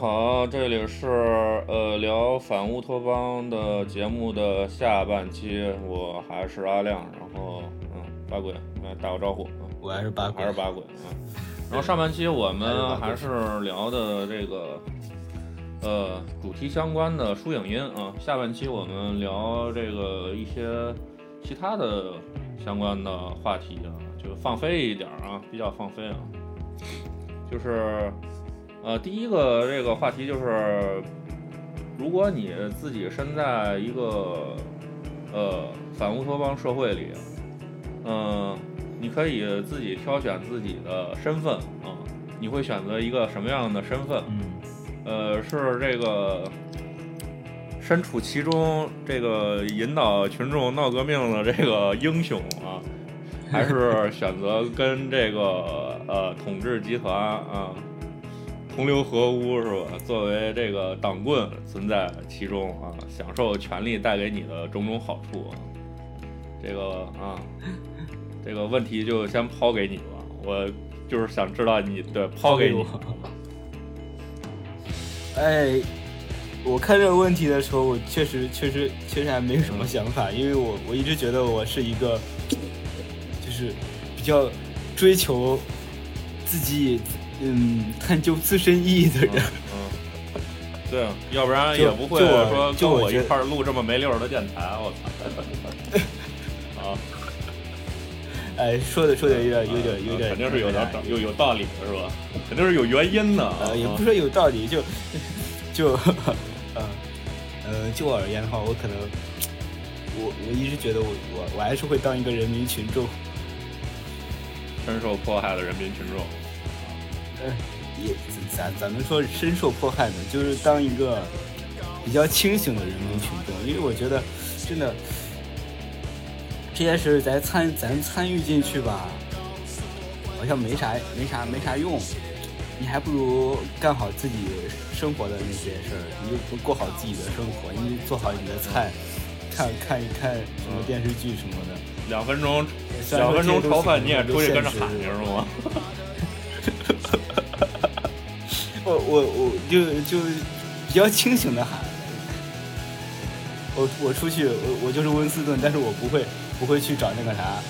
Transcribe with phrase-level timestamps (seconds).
[0.00, 1.06] 好，这里是
[1.68, 7.62] 呃聊反乌托邦的节目的下半期，我还是阿亮，然后
[7.94, 11.12] 嗯八鬼来打个招呼啊，我还是八鬼还是八鬼啊。
[11.70, 14.80] 然后上半期我们还是聊的这个
[15.82, 20.66] 呃主题相关的书影音啊，下半期我们聊这个一些
[21.44, 22.14] 其他的
[22.64, 26.16] 相关的话题啊，就放飞一点啊，比较放飞啊，
[27.50, 28.10] 就是。
[28.82, 31.02] 呃，第一个这个话题就是，
[31.98, 34.56] 如果你自己身在一个
[35.32, 37.08] 呃反乌托邦社会里，
[38.04, 38.56] 嗯，
[38.98, 41.92] 你可以自己挑选自己的身份啊，
[42.40, 44.22] 你会选择一个什么样的身份？
[44.28, 44.40] 嗯，
[45.04, 46.50] 呃，是这个
[47.82, 52.80] 身处其中，这个引导群众闹革命的这个英雄啊，
[53.50, 57.74] 还是 选择跟这个呃统治集团啊？
[58.74, 59.98] 同流合污是吧？
[60.06, 65.50] 作为这个党棍存在其中啊，享受权力带给你的种种好处。
[66.62, 67.40] 这个啊，
[68.44, 70.02] 这个问题就先抛给你吧。
[70.44, 70.66] 我
[71.08, 72.84] 就是想知道你的抛给你。
[75.36, 75.80] 哎，
[76.64, 82.18] 我看这个问题的时候，我确实确实确实还没有什么想法，因为我我一直觉得我是一个，
[83.44, 83.72] 就是
[84.16, 84.48] 比较
[84.96, 85.58] 追求
[86.46, 87.00] 自己。
[87.40, 89.42] 嗯，探究自身意义的人，
[89.72, 90.40] 嗯，
[90.90, 96.80] 对，要不然也不会说跟我一块录这么没溜的电台，我操！
[96.90, 96.98] 啊，
[98.58, 102.12] 哎，说的说的有点有点有点，肯定是有点有有道理的是吧？
[102.48, 104.82] 肯定是有原因的，呃，也不说有道理，就
[105.72, 105.92] 就，
[106.74, 106.84] 呃
[107.66, 108.96] 呃，就我而言的话，我可能，
[110.16, 113.06] 我我一直觉得我我我还是会当一个人民群众，
[114.84, 116.22] 深受迫害的人民群众。
[118.02, 118.14] 也
[118.56, 121.22] 咱咱们说深受迫害的，就是当一个
[122.04, 124.22] 比较清醒的人民群众，因为我觉得
[124.68, 124.94] 真的
[126.74, 129.08] 这些事咱参咱参与进去吧，
[130.38, 132.00] 好像没啥没啥没啥用，
[132.78, 134.34] 你还不如干好自己
[134.94, 138.90] 生活的那些事儿，你就过好自己的生活，你做好你的菜，
[139.54, 142.64] 看看一看什么电视剧什么的，两分钟
[143.12, 145.46] 两分钟炒饭你也出去跟着喊是吗？
[148.96, 150.18] 我我我就就
[150.88, 151.78] 比较清醒的喊，
[153.76, 156.24] 我我出去我我就是温斯顿，但是我不会
[156.58, 157.62] 不会去找那个啥，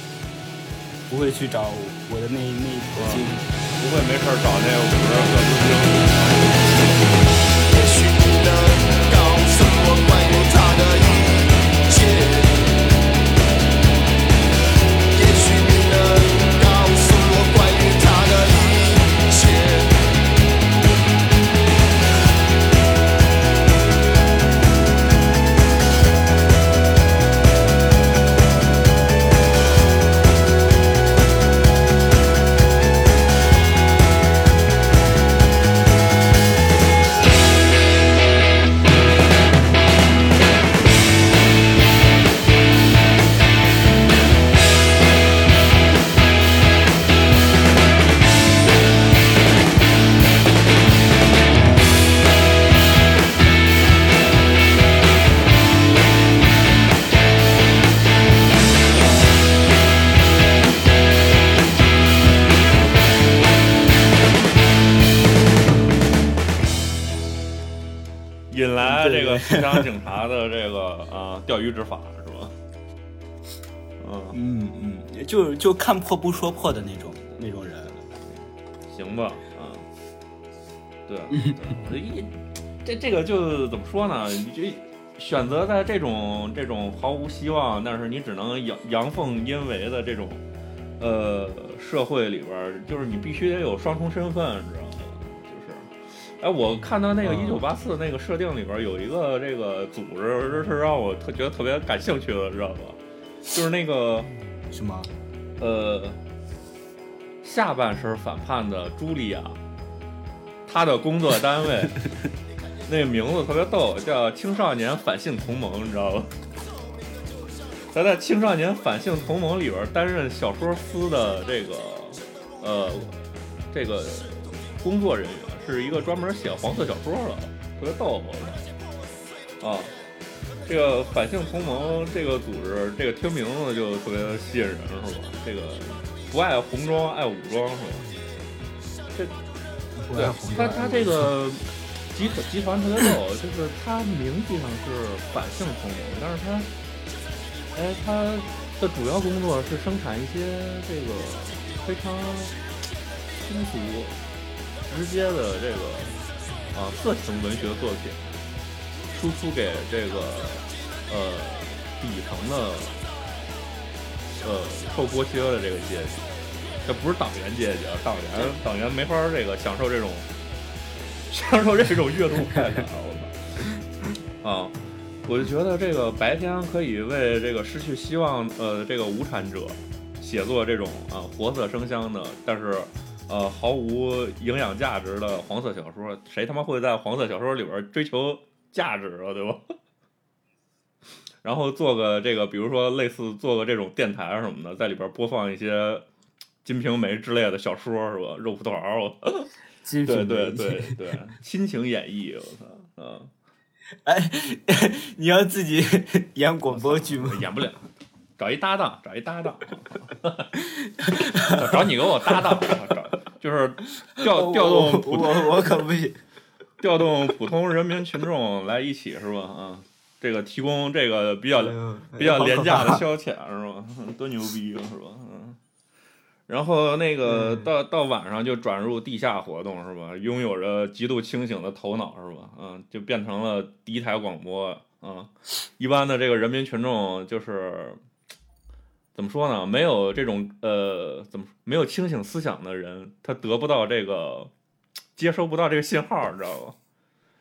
[1.11, 1.71] 不会去找
[2.09, 3.21] 我的那那一坨金，
[3.81, 5.79] 不会没事找那五十个士兵。
[10.01, 10.30] 非
[69.71, 72.51] 常警察的这个啊，钓鱼执法是吧？
[74.11, 77.75] 嗯嗯嗯，就就看破不说破的那种那种人，
[78.97, 79.33] 行吧？
[79.57, 79.71] 啊，
[81.09, 82.25] 对，一
[82.85, 84.29] 这这个就怎么说呢？
[84.29, 84.63] 你就
[85.19, 90.29] 选择在这种这种毫无希望，但是你只能阳阳奉阴违的这种
[91.01, 94.90] 呃社会里边，就是你必须得有双重身份，你知道吗？
[96.43, 102.77] 哎，我看到那个一九八四那个设定里边有一个这个组织，是让我特觉得特别感兴趣的，知道吗？
[103.43, 104.25] 就是那个
[104.71, 105.03] 什么，
[105.61, 106.03] 呃，
[107.45, 109.43] 下半身反叛的茱莉亚，
[110.67, 111.85] 她的工作单位
[112.91, 116.23] 那个名字特别逗，叫青少年反性同盟，你知道吗？
[117.93, 121.75] 她在青少年反性同盟里边担任小说司的这个
[122.63, 122.91] 呃
[123.75, 124.03] 这个
[124.83, 125.50] 工作人员。
[125.71, 127.37] 是一个专门写黄色小说的，
[127.79, 128.23] 特别逗。
[129.63, 129.79] 啊，
[130.69, 135.29] 这个反性同盟这个组织，这个听名字就特别吸引人，是吧？
[135.45, 135.63] 这个
[136.33, 137.93] 不爱红装，爱武装，是吧？
[139.19, 139.27] 这
[140.17, 140.27] 对
[140.57, 141.51] 他他这个
[142.17, 146.53] 集团集团特别逗， 就是他名义上是反性同盟，但是他，
[147.77, 148.13] 哎，他
[148.81, 150.41] 的主要工作是生产一些
[150.89, 151.13] 这个
[151.87, 152.17] 非常
[153.47, 153.79] 通俗、
[154.97, 158.11] 直接的这个啊色情文学作品，
[159.21, 160.21] 输出给这个
[161.13, 161.33] 呃
[162.01, 162.57] 底层的
[164.47, 164.61] 呃
[164.97, 166.21] 受剥削的这个阶级。
[166.87, 170.11] 这不是党员阶级啊，党员党员没法这个享受这种
[171.31, 173.15] 享受这种阅读快感，我
[174.43, 174.51] 操！
[174.51, 174.69] 啊，
[175.29, 179.67] 我就觉得这个白天可以为这个失去希望呃这个无产者
[180.21, 182.75] 写作这种啊活色生香的，但是
[183.31, 184.13] 呃毫无
[184.43, 188.39] 营养价值的黄色小说，谁他妈会在黄色小说里边追求
[188.73, 189.59] 价值啊，对吧？
[191.43, 196.03] 然后做个这个，比如说类似做个这种电台什么的，在里边播放一些。
[196.73, 198.37] 《金瓶梅》之类的小说是吧？
[198.39, 199.17] 肉蒲团儿，我
[199.91, 201.09] 对对对对，
[201.43, 202.67] 亲情演绎，我操，
[202.97, 203.29] 嗯，
[204.05, 204.31] 哎，
[205.17, 205.83] 你要自己
[206.35, 207.33] 演广播剧吗？
[207.41, 207.73] 演不了，
[208.41, 209.55] 找一搭档，找一搭档，
[211.71, 212.59] 找你跟我搭档，
[212.89, 213.07] 找
[213.39, 213.71] 就是
[214.17, 216.15] 调调动普我我可不行，
[216.81, 219.41] 调动普通人民群众来一起是吧？
[219.41, 219.79] 啊，
[220.23, 221.63] 这个提供这个比较
[222.19, 223.85] 比较廉价的消遣是吧？
[224.17, 225.09] 多牛逼是吧？
[225.31, 225.55] 嗯。
[226.47, 230.17] 然后那个到到晚上就转入地下活动是吧？
[230.17, 232.49] 拥有着极度清醒的头脑是吧？
[232.59, 235.27] 嗯，就变成了第一台广播嗯。
[235.77, 237.95] 一般的这个人民群众就是
[239.21, 239.67] 怎么说呢？
[239.67, 244.49] 没有这种呃，怎么没有清醒思想的人，他得不到这个
[245.15, 246.75] 接收不到这个信号，你知道吧？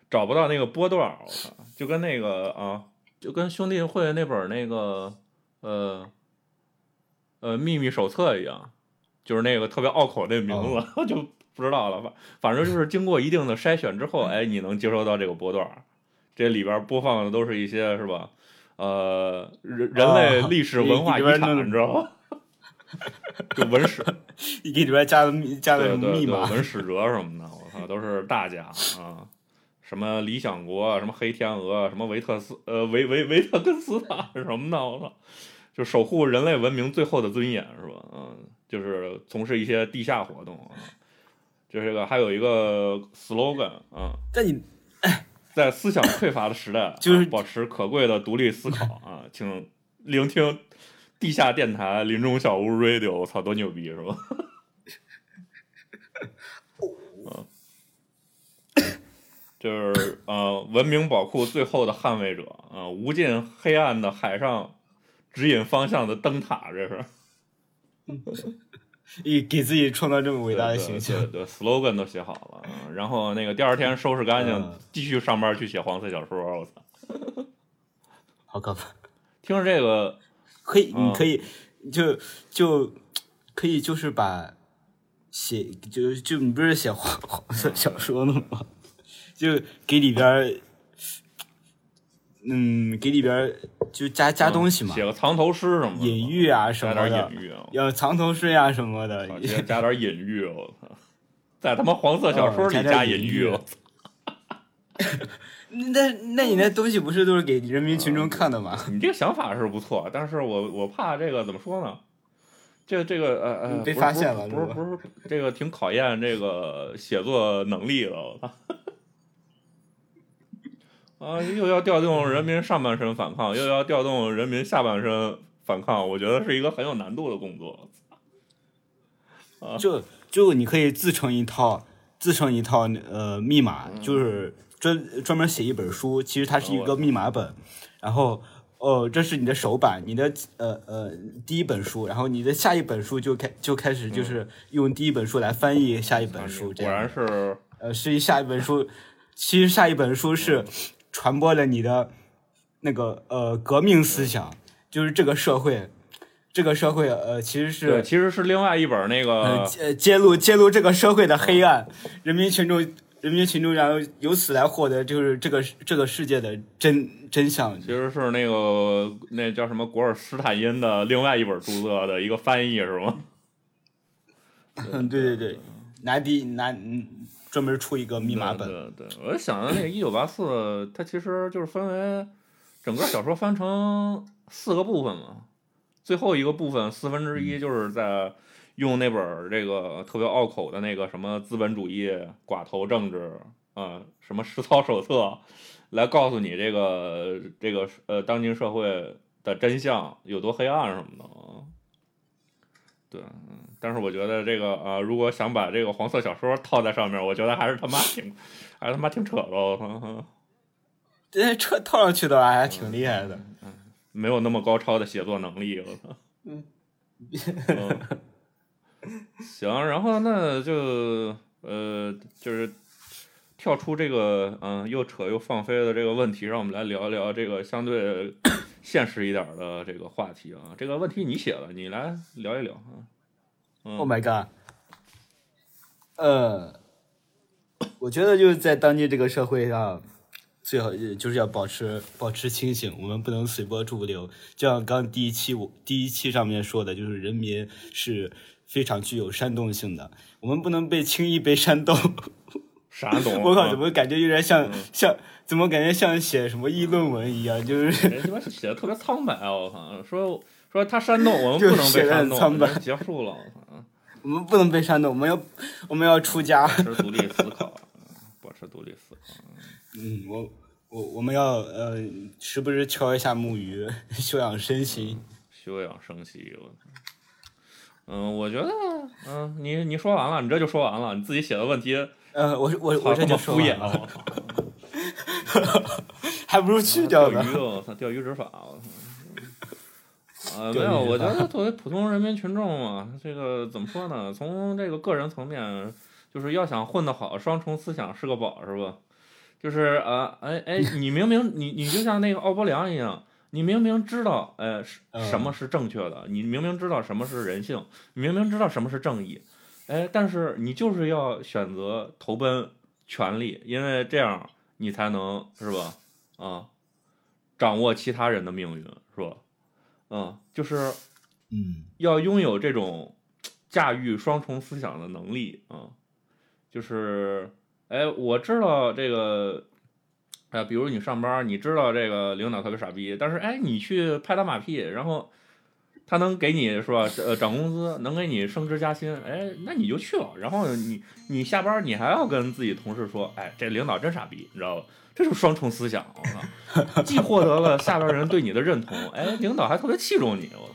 [0.10, 2.84] 找不到那个波段，我操，就跟那个啊，
[3.22, 5.14] 就跟兄弟会那本那个
[5.62, 6.12] 呃
[7.40, 8.72] 呃秘密手册一样。
[9.24, 12.02] 就是那个特别拗口那名字， 就不知道了。
[12.02, 15.86] 反反正就是经过一定的筛选之后，哎，你能接收到这个波段。
[16.36, 18.31] 这里边播放的都是一些是吧？
[18.80, 22.10] 呃，人人类历史文化遗产，你知道吗？
[23.56, 24.04] 就文史，
[24.64, 28.64] 你给里边加的加的密码，文史哲什么的，我操，都是大家
[29.00, 29.28] 啊！
[29.81, 35.14] 什么理想国，什么黑天鹅，什么维特斯，呃，维维维特根斯坦什么的，我操，
[35.76, 38.06] 就守护人类文明最后的尊严，是吧？
[38.14, 38.38] 嗯。
[38.70, 40.78] 就是从事一些地下活动啊，
[41.68, 44.62] 就是个还有一个 slogan 啊，在你
[45.59, 49.69] 在思想匮乏的时代，就是保持可贵的独立思考啊，请
[50.06, 50.57] 聆听
[51.19, 54.17] 地下电台林中小屋 radio，我操，多牛逼是吧？
[57.27, 57.45] 嗯，
[59.59, 64.75] 就是呃，文明宝库最后的捍卫者啊，无尽黑暗的海上
[65.33, 67.03] 指引方向的灯塔，这是。
[69.23, 76.37] 给给自己创造这么伟大的形象，对，slogan 都写好了，然后那个第二天收拾干净，继续上班去写黄色小说。
[76.59, 77.45] 我操，
[78.45, 78.85] 好可怕！
[79.42, 80.19] 听着这个，
[80.63, 81.42] 可以，你可以
[81.92, 82.18] 就
[82.49, 82.94] 就
[83.56, 84.54] 可以就是把
[85.31, 88.66] 写就就你不是写黄黄色小说的吗？
[89.35, 90.61] 就给里边。
[92.49, 93.53] 嗯，给里边
[93.91, 99.27] 就加加东西嘛，写个藏头诗什么，隐喻啊什么的，加点隐喻，要藏头诗呀什么的，
[99.68, 100.87] 加点隐喻，我操，
[101.59, 103.75] 在他妈黄色小说里加隐喻，我操。
[105.71, 108.77] 那那你那东西不是都是给人民群众看的吗？
[108.91, 111.95] 你这个想法是不错，但是我我怕这个怎么说呢？
[112.87, 114.97] 这这个呃呃，被发现了，不是不是
[115.29, 118.51] 这个挺考验这个写作能力的，我操。
[121.19, 127.90] 啊，又要调动人民上半身反抗， 又要调动人民下半身反抗，我觉得是一个很有难度的工作。
[129.59, 131.85] 啊，就就你可以自成一套，
[132.18, 137.54] 自成一套呃密码，就是专专门写一本书，其实它是一个密码本。
[137.99, 138.42] 然后，
[138.78, 141.11] 哦，这是你的首版，你的呃呃
[141.45, 148.88] 第一本书，然后你的下一本书就开就开始就是用第一本书来翻译下一本书，果然是呃是下一本书，
[149.35, 150.64] 其实下一本书是。
[151.19, 152.09] 传播了你的
[152.80, 154.56] 那个呃革命思想，
[154.90, 155.90] 就是这个社会，
[156.54, 161.85] 这个社会呃其实是其实是另外一本那个揭揭露揭露这个社会的黑暗，
[162.23, 162.80] 人民群众
[163.19, 167.78] 人民群众然后由此来获得就是这个这个世界的真真相。
[167.81, 173.19] 其实是那个那叫什么古尔斯坦因的另外一本著作的一个翻译是吗？
[174.94, 175.59] 嗯，对对对，
[176.04, 177.06] 拿第拿嗯。
[177.51, 178.68] 专门出一个密码本。
[178.68, 182.27] 对对，我就想着那个一九八四，它其实就是分为
[182.83, 185.44] 整个小说分成四个部分嘛。
[186.03, 188.33] 最后一个部分四分之一就是在
[188.75, 192.09] 用那本这个特别拗口的那个什么资本主义
[192.45, 193.39] 寡头政治
[193.73, 195.37] 啊，什么实操手册
[195.91, 201.25] 来告诉你这个这个呃当今社会的真相有多黑暗什么的
[203.18, 203.21] 啊。
[203.21, 203.21] 对，
[203.80, 208.35] 但是我觉得这个啊，如果想把这个黄色小说套在上面，我觉得还是他妈挺，
[208.80, 209.47] 还是他妈挺扯的。
[209.49, 210.25] 我操！
[211.31, 213.39] 这车套上去的话还挺厉害的。
[213.63, 213.73] 嗯，
[214.11, 215.80] 没有那么高超的写作能力。
[215.80, 216.16] 我操！
[216.44, 216.63] 嗯。
[219.39, 222.71] 行，然后那就呃，就是
[223.57, 228.33] 跳出这个嗯又扯又放飞的这个问题，让我们来聊一聊这个相对
[228.81, 230.76] 现实一点的这个话题啊。
[230.78, 233.04] 这个问题你写了，你来聊一聊啊。
[233.83, 234.50] Oh my god！
[236.16, 236.80] 呃，
[238.00, 240.02] 我觉得就是在当今这个社会上，
[240.62, 244.30] 最好就是要保持保持清醒，我们不能随波逐流。
[244.56, 248.31] 就像刚第一期我第一期上面说的，就是人民是。
[248.69, 251.98] 非常具有煽动性的，我们不能被轻易被煽动。
[252.90, 253.42] 煽动？
[253.44, 255.16] 我靠，怎么感觉有点像像？
[255.46, 257.66] 怎么感觉像写什么议论文一样？
[257.66, 260.04] 就是人他妈写的特别苍白啊，我靠！
[260.04, 260.40] 说
[260.72, 262.80] 说他煽动，我们不能被煽动。
[262.80, 263.36] 结束了，
[264.22, 265.42] 我们不能被煽动，我们要
[265.88, 267.74] 我们要出家，保持独立思考，
[268.42, 269.44] 保持独立思考。
[269.98, 270.48] 嗯，我
[270.90, 271.98] 我我们要呃，
[272.40, 275.19] 时不时敲一下木鱼，修养身心，
[275.52, 276.72] 休养生息，我！
[278.06, 278.69] 嗯，我觉得，
[279.28, 281.96] 嗯，你你说完了，你这就说完了，你自己写的问题，
[282.33, 284.07] 嗯，我我我这就敷衍了，
[286.48, 288.80] 还不如去钓鱼，我操，钓鱼执法，我
[290.42, 294.33] 操，啊，没有，我觉得作为普通人民群众嘛，这个怎么说呢？
[294.33, 295.94] 从这个个人层面，
[296.33, 298.95] 就是要想混得好，双重思想是个宝，是吧？
[299.62, 303.24] 就是啊，哎哎，你明明你你就像那个奥伯良一样。
[303.52, 304.83] 你明明知道，呃，
[305.28, 306.26] 什么是正确的？
[306.28, 307.83] 你明明知道什么是人性，
[308.14, 309.42] 你明明知道什么是正义，
[309.90, 312.69] 哎，但是你就是要选择投奔
[313.08, 315.96] 权力，因为这样你才能是吧？
[316.38, 316.68] 啊，
[317.58, 318.84] 掌握其他人的命运，
[319.16, 319.38] 是吧？
[320.12, 320.94] 嗯，就是，
[321.50, 323.16] 嗯，要拥有这种
[323.68, 325.90] 驾驭双重思想的能力啊，
[326.72, 327.50] 就是，
[327.88, 329.66] 哎，我知道这个。
[330.52, 335.31] 哎，比如你上班，你知道这个领导特别傻逼，但是哎，你去拍他马屁，然后
[336.09, 337.07] 他能给你是吧？
[337.18, 340.31] 呃，涨工资，能给你升职加薪，哎，那你就去了。
[340.39, 344.85] 然后你你下班，你还要跟自己同事说，哎，这领导真傻逼，你知道吧？
[345.13, 347.01] 这是双重思想，我操！
[347.04, 350.69] 既获得了下边人对你的认同，哎，领导还特别器重你，我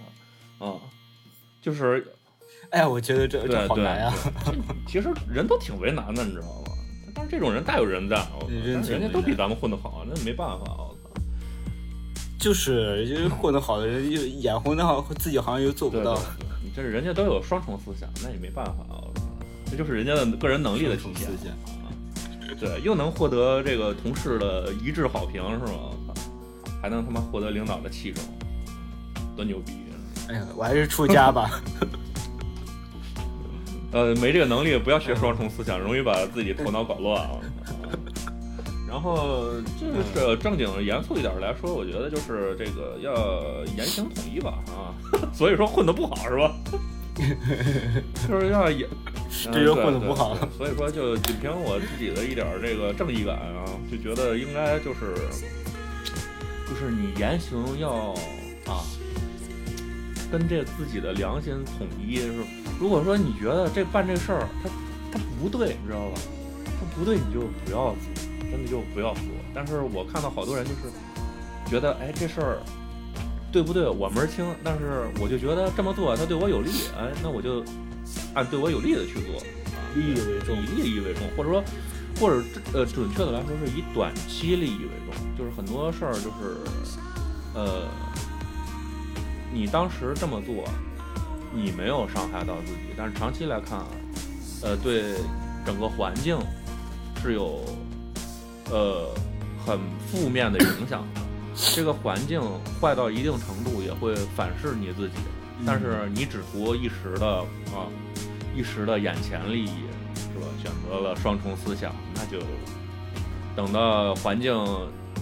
[0.60, 0.72] 操！
[0.72, 0.80] 啊，
[1.60, 2.14] 就是，
[2.70, 4.14] 哎，我觉得这这好难啊。
[4.86, 6.70] 其实人都挺为难的，你知道吗？
[7.14, 10.64] 但是这种人大有人在，人家都比咱们混得好，那没办法！
[12.44, 16.20] 就是就是混得好的人，又眼红的好，自己好像又做不到。
[16.76, 19.00] 这是人家都有双重思想，那也没办法，啊！
[19.70, 21.88] 这就是人家的个人能力的体现啊！
[22.60, 25.94] 对，又能获得这个同事的一致好评，是吗？
[26.82, 28.22] 还能他妈获得领导的器重，
[29.34, 29.72] 多牛逼！
[30.28, 31.62] 哎呀，我还是出家吧。
[33.90, 37.38] 呃，没这个能力，不要学双重思想，容易把自己头脑搞乱啊。
[38.94, 39.48] 然后
[39.80, 39.86] 就
[40.22, 43.12] 是正经严肃一点来说，我觉得就是这个要
[43.76, 44.94] 言行统一吧啊。
[45.34, 46.54] 所以说混的不好是吧？
[48.28, 48.88] 就是要言，
[49.52, 50.38] 这人混的不好。
[50.56, 55.12] 所以说就仅凭我自己的一点这个正义感啊，就觉得应该就是
[56.68, 58.14] 就是你言行要
[58.70, 58.78] 啊，
[60.30, 62.32] 跟这自己的良心统一是。
[62.78, 64.70] 如果说你觉得这办这事儿他
[65.12, 66.20] 他不对，你知道吧？
[66.78, 67.96] 他不对，你就不要做，
[68.50, 69.22] 真的就不要做。
[69.54, 70.90] 但是我看到好多人就是
[71.70, 72.58] 觉得，哎，这事儿
[73.52, 77.64] 对不对我门儿清，但是我就觉得这么做他对我有利，哎，那我就
[78.34, 79.42] 按对我有利的去做，
[79.94, 81.64] 利益为重，以利益为重，或者说，
[82.20, 86.58] 或者呃，准确的来说是以短期利益为重，就是很多事儿就是
[87.54, 87.88] 呃，
[89.52, 90.64] 你当时这么做。
[91.56, 93.78] 你没有伤害到自己，但是长期来看，
[94.60, 95.14] 呃，对
[95.64, 96.36] 整个环境
[97.22, 97.60] 是有
[98.70, 99.08] 呃
[99.64, 99.78] 很
[100.08, 101.20] 负面的影响的。
[101.74, 102.40] 这个环境
[102.80, 105.14] 坏到一定程度，也会反噬你自己。
[105.64, 107.26] 但是你只图一时的
[107.72, 107.86] 啊，
[108.56, 110.46] 一时的眼前利益，是吧？
[110.60, 112.38] 选择了双重思想，那就
[113.54, 114.52] 等到环境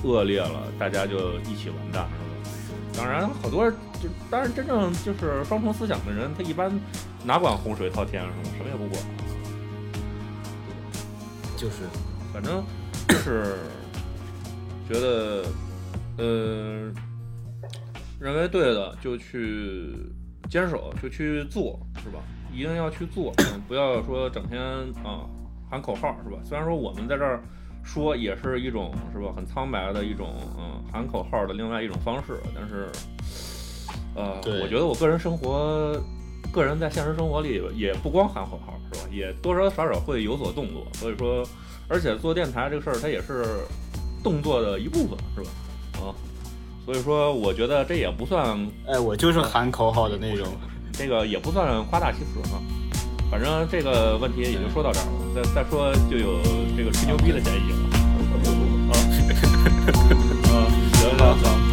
[0.02, 2.08] 恶劣了，大家就一起完蛋。
[2.96, 6.72] 当然，好多就当然真正就是双重思想的人，他一般
[7.24, 8.36] 哪管洪水滔天是吧？
[8.56, 9.02] 什么也不管，
[11.56, 11.84] 就是，
[12.32, 12.64] 反正就
[13.16, 13.56] 是
[14.88, 15.44] 觉得，
[16.18, 16.92] 呃，
[18.20, 19.94] 认为对的就去
[20.48, 22.20] 坚守，就去做，是吧？
[22.52, 23.32] 一定要去做，
[23.66, 24.60] 不要说整天
[25.02, 25.24] 啊，
[25.70, 26.38] 喊口号是吧？
[26.44, 27.42] 虽然说我们在这儿
[27.82, 32.88] 说也是一种是吧，很苍白的一种嗯喊口号的另外一种方式，但是
[34.14, 35.98] 呃，我觉得我个人生活，
[36.52, 41.42] 个人在现实生活里也不光喊口号是吧，也多多少少会有所动作，所以说，
[41.92, 43.60] 而且做电台这个事儿它也是
[44.24, 45.50] 动作的一部分是吧？
[46.00, 46.16] 啊。
[46.86, 50.48] 所以说，我觉得这也不算，哎，我就是喊口号的那种，
[50.90, 52.58] 这个也不算夸大其词啊。
[53.30, 56.40] 反正这个问题也就说到这儿了，再再说就有
[56.76, 57.76] 这个吹牛逼的嫌疑了。
[58.90, 58.92] 啊，
[60.50, 60.54] 啊，
[60.94, 61.71] 行行行。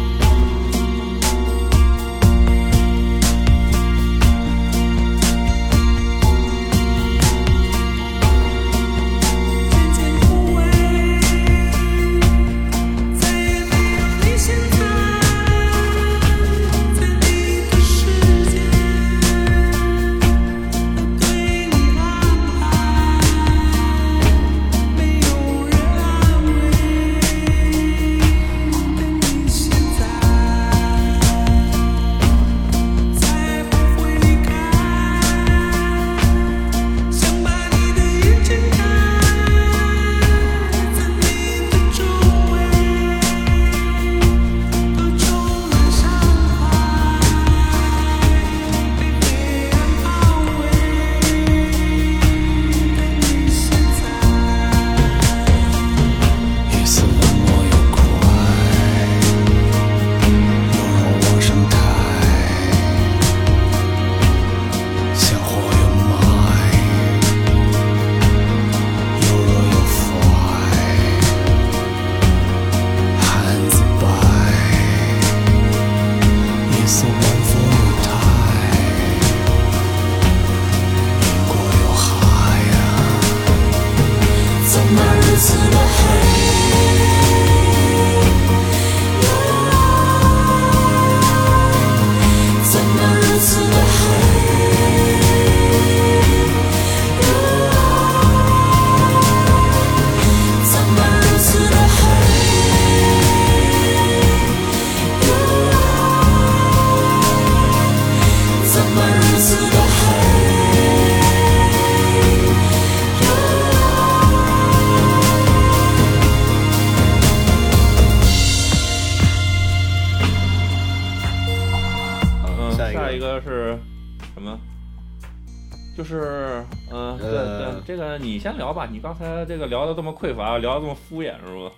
[129.00, 131.74] 刚才这个聊的这么匮乏，聊的这么敷衍，是吧？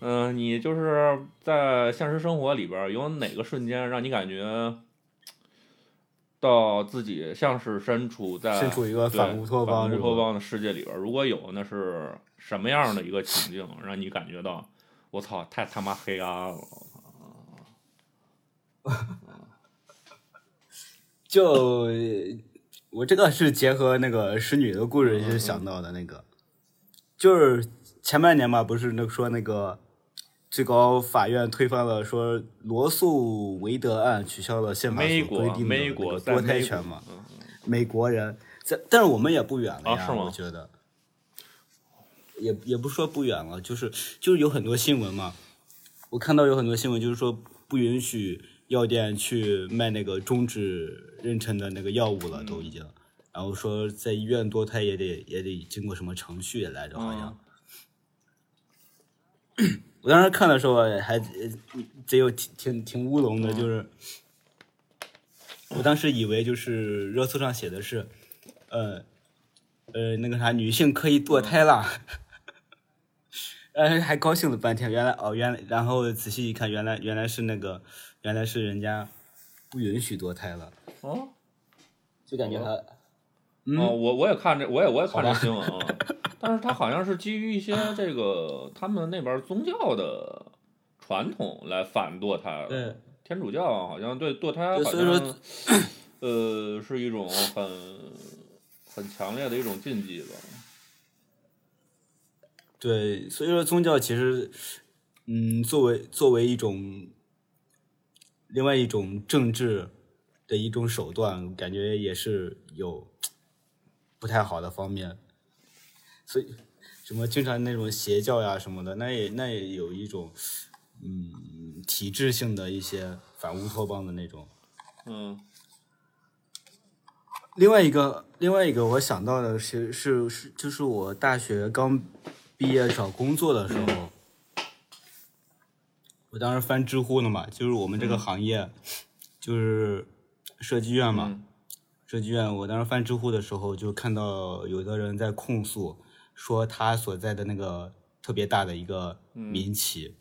[0.00, 4.72] 嗯，你就是在现实生活里边有哪个瞬间让你感觉
[6.38, 10.96] 到自己像是身处在身处一个反乌托邦乌托邦的世界里边？
[10.96, 14.64] 如果有，那是什么样的一个情境让你感觉到
[15.10, 16.58] 我操，太他妈黑暗了！
[21.26, 21.88] 就
[22.90, 26.24] 我这个是结合那个使女的故事就想到的那个。
[27.16, 27.66] 就是
[28.02, 29.78] 前半年吧，不是那说那个
[30.48, 35.74] 最高法院推翻了说罗素韦德案，取消了宪法所规定的
[36.20, 37.02] 堕胎权嘛？
[37.64, 40.70] 美国人在，但是我们也不远了呀，我觉得
[42.38, 45.34] 也也不说不远了，就是就是有很多新闻嘛，
[46.10, 52.86] 我看到有很多新闻就是说不允许药店去卖那个终止妊娠的那个药物了，都已经。
[53.32, 56.98] 然后说在医院堕胎也得也得经过什么程序来着？
[56.98, 57.38] 好像，
[60.02, 61.20] 我当时看的时候还
[62.06, 63.88] 贼有挺挺挺乌龙的，就是
[65.68, 68.08] 我当时以为就是热搜上写的是，
[68.70, 69.04] 呃
[69.92, 71.84] 呃那个啥女性可以堕胎了，
[73.74, 77.82] 呃还高兴了半天，原来哦原来然后仔细一看，原来原来是那个
[78.22, 79.08] 原来是人家
[79.68, 81.28] 不允许堕胎了，哦，
[82.26, 82.70] 就感觉他。
[83.76, 85.96] 哦，我我也看这，我也我也看这新闻啊，
[86.40, 90.46] 但是他好像是基于一些这个他们那边宗教的
[90.98, 92.64] 传统来反堕胎。
[92.66, 95.36] 对，天主教好像对堕胎好像，
[96.20, 97.70] 呃，是一种很
[98.94, 100.28] 很强烈的一种禁忌吧。
[102.78, 104.50] 对，所以说宗教其实，
[105.26, 107.08] 嗯，作为作为一种
[108.46, 109.90] 另外一种政治
[110.48, 113.06] 的一种手段，感觉也是有。
[114.20, 115.16] 不太好的方面，
[116.26, 116.52] 所以
[117.04, 120.32] 什么经常那种邪教呀什么的，那也那也有一种
[121.00, 124.48] 嗯体制性的一些反乌托邦的那种。
[125.06, 125.38] 嗯，
[127.54, 132.02] 另外一个，另外一个，我想到的是是是，就是我大学刚
[132.56, 134.10] 毕业找工作的时候，
[136.30, 138.68] 我当时翻知乎呢嘛，就是我们这个行业，
[139.38, 140.08] 就是
[140.60, 141.44] 设计院嘛，嗯。
[142.06, 145.98] 设计院，我当时翻知乎的时候，就看到有的人在控诉，
[146.34, 147.92] 说他所在的那个
[148.22, 150.16] 特别大的一个民企，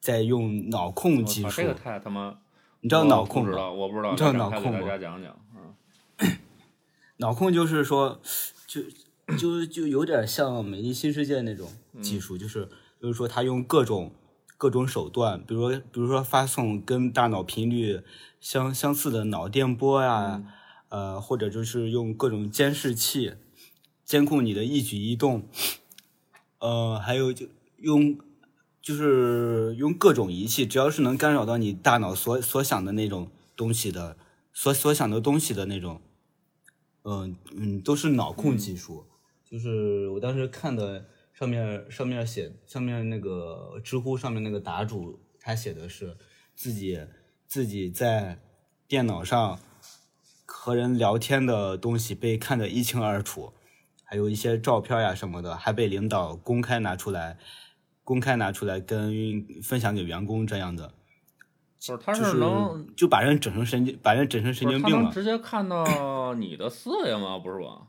[0.00, 2.38] 在用脑控技术，操这个太他妈，
[2.80, 3.50] 你知道脑控吗？
[3.50, 4.80] 不知道，我不知道，你知道脑控吗？
[4.86, 5.38] 家讲讲。
[5.54, 6.38] 嗯。
[7.18, 8.18] 脑控就是说，
[8.66, 8.80] 就
[9.36, 12.66] 就就有点像美丽新世界那种嗯技术，就是
[12.98, 14.10] 就是说他用各种
[14.62, 18.00] 各种手段，比如说比如说发送跟大脑频率
[18.38, 20.40] 相相似的脑电波呀、
[20.88, 23.32] 嗯呃，或者就是用各种监视器
[24.04, 25.48] 监控你的一举一动，
[26.60, 27.48] 呃，还有就
[27.78, 28.16] 用
[28.80, 34.16] 就是用各种仪器，只要是能干扰到你大脑所所想的那种东西的，
[34.52, 36.00] 所所想的东西的那种。
[37.02, 39.06] 嗯嗯，都是脑控技术。
[39.44, 41.04] 就是我当时看的
[41.42, 46.16] 上面上面写上面那个知乎上面那个答主，他写的是
[46.54, 47.00] 自己
[47.48, 48.38] 自己在
[48.86, 49.58] 电脑上
[50.46, 53.52] 和人聊天的东西被看得一清二楚，
[54.04, 57.36] 还有一些照片呀什么的，还被领导公开拿出来，
[58.04, 60.94] 公开拿出来跟分享给员工这样的，不
[61.80, 65.02] 是，他就是能，就把人整成神经，把人整成神经病了。
[65.02, 67.36] 能直接看到你的思维吗？
[67.40, 67.88] 不是吧？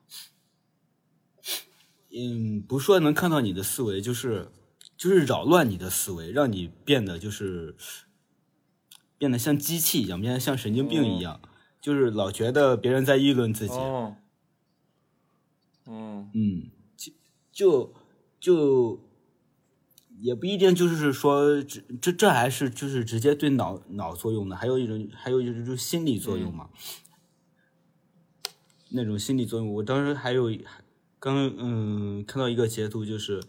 [2.16, 4.52] 嗯，不说能看到你的思维，就是
[4.96, 7.76] 就是扰乱你的思维，让你变得就是
[9.18, 11.42] 变得像机器一样，变得像神经病一样，
[11.82, 13.74] 就是老觉得别人在议论自己。
[13.74, 14.16] 哦，
[15.88, 17.12] 嗯嗯，就
[17.52, 17.94] 就
[18.40, 19.10] 就
[20.20, 26.70] 也不一定就是说这这这还是就是直接对脑脑作用的，还有一种还有一种就是心理作用嘛。
[28.96, 30.52] 那种心理作用，我当时还有
[31.24, 33.42] 刚嗯看到一个截图，就是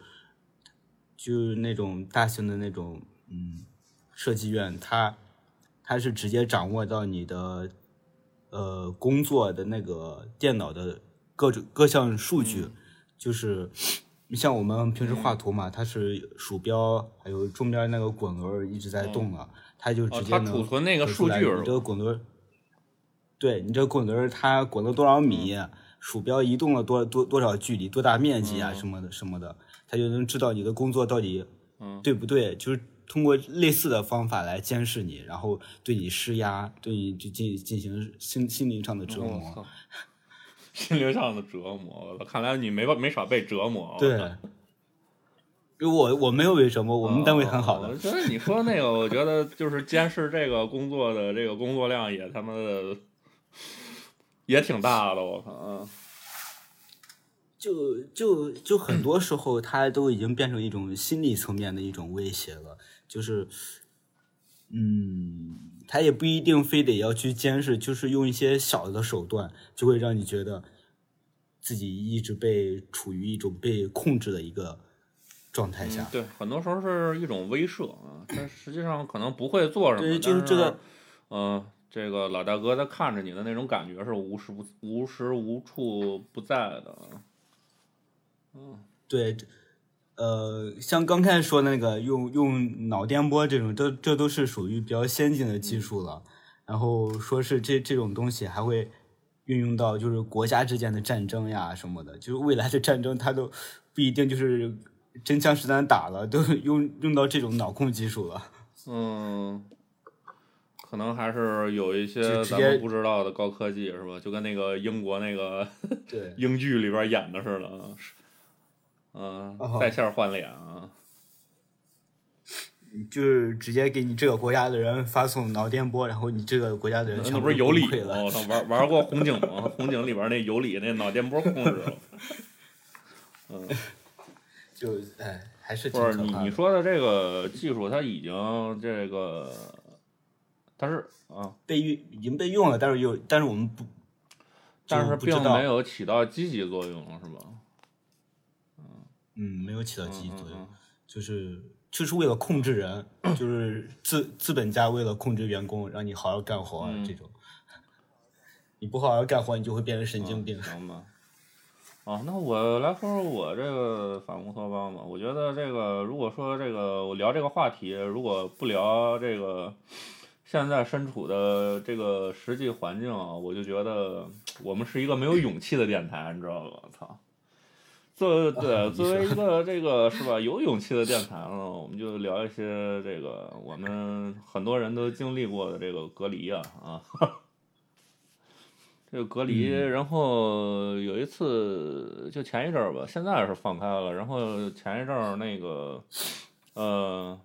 [1.17, 3.67] 就是那种大型的那种嗯
[4.13, 5.17] 设计院，它
[5.83, 7.73] 它是直接掌握到你的
[8.51, 11.01] 呃工作的那个电脑的
[11.35, 12.69] 各种各项数据，
[13.19, 13.69] 就是
[14.29, 21.39] 你像我们平时画图嘛，它是鼠标还有中间那个滚轮一直在动了，它就直接能储存那个数据。
[21.41, 22.21] 你这个滚轮，
[23.37, 25.59] 对你这个滚轮它滚了多少米，
[26.07, 29.57] 鼠标移动了多多多少距离，多大面积啊什么的什么的，
[29.89, 31.47] 它就能知道你的工作到底
[31.81, 39.41] 嗯对不对，就是通过类似的方法来监视你，然后对你施压，对你就进进行心心灵上的折磨。
[39.55, 39.67] 操，
[40.75, 43.97] 心灵上的折磨，看来你没没少被折磨。
[43.99, 44.11] 对，
[45.81, 47.89] 因为我我没有被折磨，我们单位很好的。
[47.89, 52.95] 哦我觉得你说那个，我觉得就是监视这个工作的这个工作量也他妈的
[54.47, 55.89] 也挺大的，我靠，嗯
[57.59, 62.77] 就就就很多时候，它都已经变成一种心理层面的一种威胁了。
[63.09, 63.49] 就是，
[64.69, 70.63] 嗯，他也不一定非得要去监视，就是用一些小的手段，就会让你觉得
[71.59, 74.79] 自己一直被处于一种被控制的一个
[75.51, 76.07] 状态下。
[76.13, 80.79] 对，很多时候是一种威慑啊，但实际上可能不会做什么，对就是这个，
[81.31, 86.99] 嗯、这个老大哥在看着你的那种感觉是无时不无时无处不在的。
[88.53, 89.37] 嗯对，
[90.17, 96.25] 呃，像刚开始说那个用用脑电波这种，这这都是属于比较先进的技术了。
[96.67, 98.91] 然后说是这这种东西还会
[99.45, 103.49] 运用到就是国家之间的战争呀什么的，就是未来的战争它都
[103.95, 104.77] 不一定就是
[105.23, 108.51] 真枪实弹打了，都用用到这种脑控技术了。
[108.89, 109.65] 嗯，
[110.95, 114.21] 可能还是有一些咱们不知道的高科技，是吧？
[114.21, 115.67] 就跟那个英国那个
[116.09, 117.91] 对， 英剧里边演的似的啊，
[119.15, 120.89] 嗯、哦在线换脸啊，
[123.11, 127.85] 就是直接给你这个国家的人发送脑电波，然后你这个国家的人那不是有理。
[128.05, 128.23] 吗？
[128.23, 129.69] 我操，玩玩过红警吗？
[129.77, 131.83] 红警里边那有理那脑电波控制。
[133.51, 133.69] 嗯，
[134.73, 136.33] 就哎，还是不是你。
[136.45, 138.33] 你说的这个技术，它已经
[138.81, 139.53] 这个，
[140.85, 143.85] 它是啊，被用已经被用了，但是又，但是我们不，
[144.87, 147.41] 但是并没有起到积极作用，是吧？
[149.37, 157.29] 嗯，没有起到积极作用，嗯嗯就是就是为了控制人，就是资资本家为了控制员工，让你好好干活、这种。
[158.79, 160.63] 你不好好干活，你就会变成神经病。
[160.63, 161.03] 行吧。
[162.05, 165.01] 啊，那我来说说我这个反乌托邦吧。
[165.03, 169.73] 我觉得这个，如果说这个我聊这个话题，如果不聊这个
[170.55, 174.25] 现在身处的这个实际环境啊，我就觉得
[174.63, 176.81] 我们是一个没有勇气的电台，你知道吧？
[176.97, 177.19] 操！
[178.15, 187.03] 作对作为一个 这个是吧有勇气的电台呢，我们就聊一些这个我们很多人都经历过的这个隔离啊啊，
[189.11, 196.01] 这个隔离，然后有一次就前一阵儿吧，现在是放开了，然后前一阵儿那个
[196.75, 197.37] 呃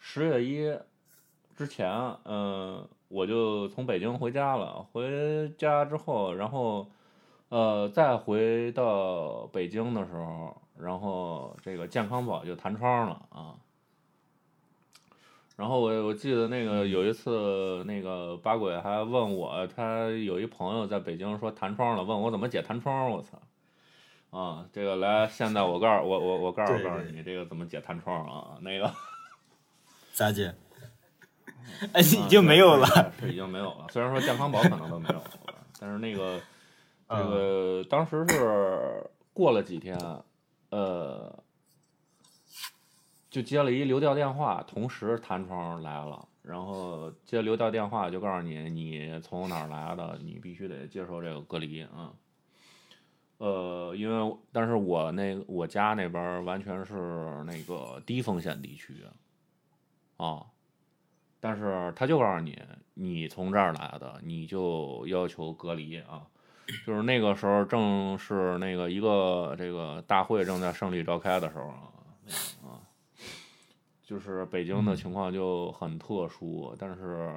[0.00, 0.76] 十月一
[1.58, 1.90] 之前，
[2.24, 6.88] 嗯，我就从北京回家了，回家之后，然后。
[7.50, 13.56] 呃，再回到北京的时候，然后这个健康宝就弹窗了啊。
[15.56, 23.10] 然后我我记得那个有一次，那个八鬼还问我，他有一朋友在北京说弹窗了，问我怎么解弹窗。
[23.10, 23.40] 我操！
[24.38, 28.58] 啊，这个来，现在我告诉我我我告诉告诉你，这个怎么解弹窗啊？
[28.60, 28.92] 那个
[30.12, 30.54] 咋解？
[31.92, 33.86] 哎，已经没有了，是已经没有了。
[33.90, 36.40] 虽然说健康宝可能都没有了，但是那个。
[37.10, 39.02] 这个当时是
[39.32, 39.98] 过了几天，
[40.68, 41.42] 呃，
[43.30, 52.12] 就接了一流调电话，同时弹窗来了，然后接流调电话就告诉你你从哪儿来的，你必须得接受这个隔离啊。
[53.38, 58.92] 呃，因为但是我那我家那边完全是那个低风险地区
[60.18, 60.42] 啊，
[61.40, 62.60] 但是他就告诉你
[62.94, 66.26] 你从这儿来的，你就要求隔离啊。
[66.86, 71.92] 就是那个时候，正是那个一个这个大会正在胜利召开的时候啊，
[72.62, 72.84] 啊，
[74.02, 77.32] 就是北京的情况就很特殊，但是，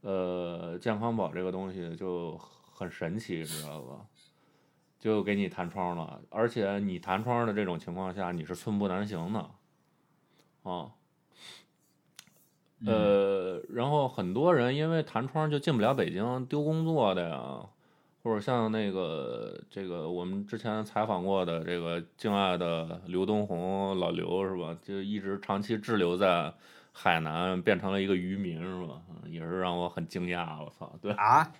[0.00, 4.06] 呃，健康宝这个东西就很神奇，知道吧？
[4.98, 9.50] 就给你弹窗了，而且你弹窗的这种情况下，你是寸步难行的，
[10.64, 10.90] 啊，
[12.86, 17.60] 呃，然后很多人因为弹窗就进不了北京，丢工作的呀。
[18.24, 24.78] 或者像那个这个我们之前采访过的这个敬爱的刘东红老刘是吧？
[24.80, 26.54] 就一直长期滞留在
[26.92, 29.02] 海南，变成了一个渔民是吧？
[29.26, 30.62] 也是让我很惊讶。
[30.64, 31.52] 我操，对啊，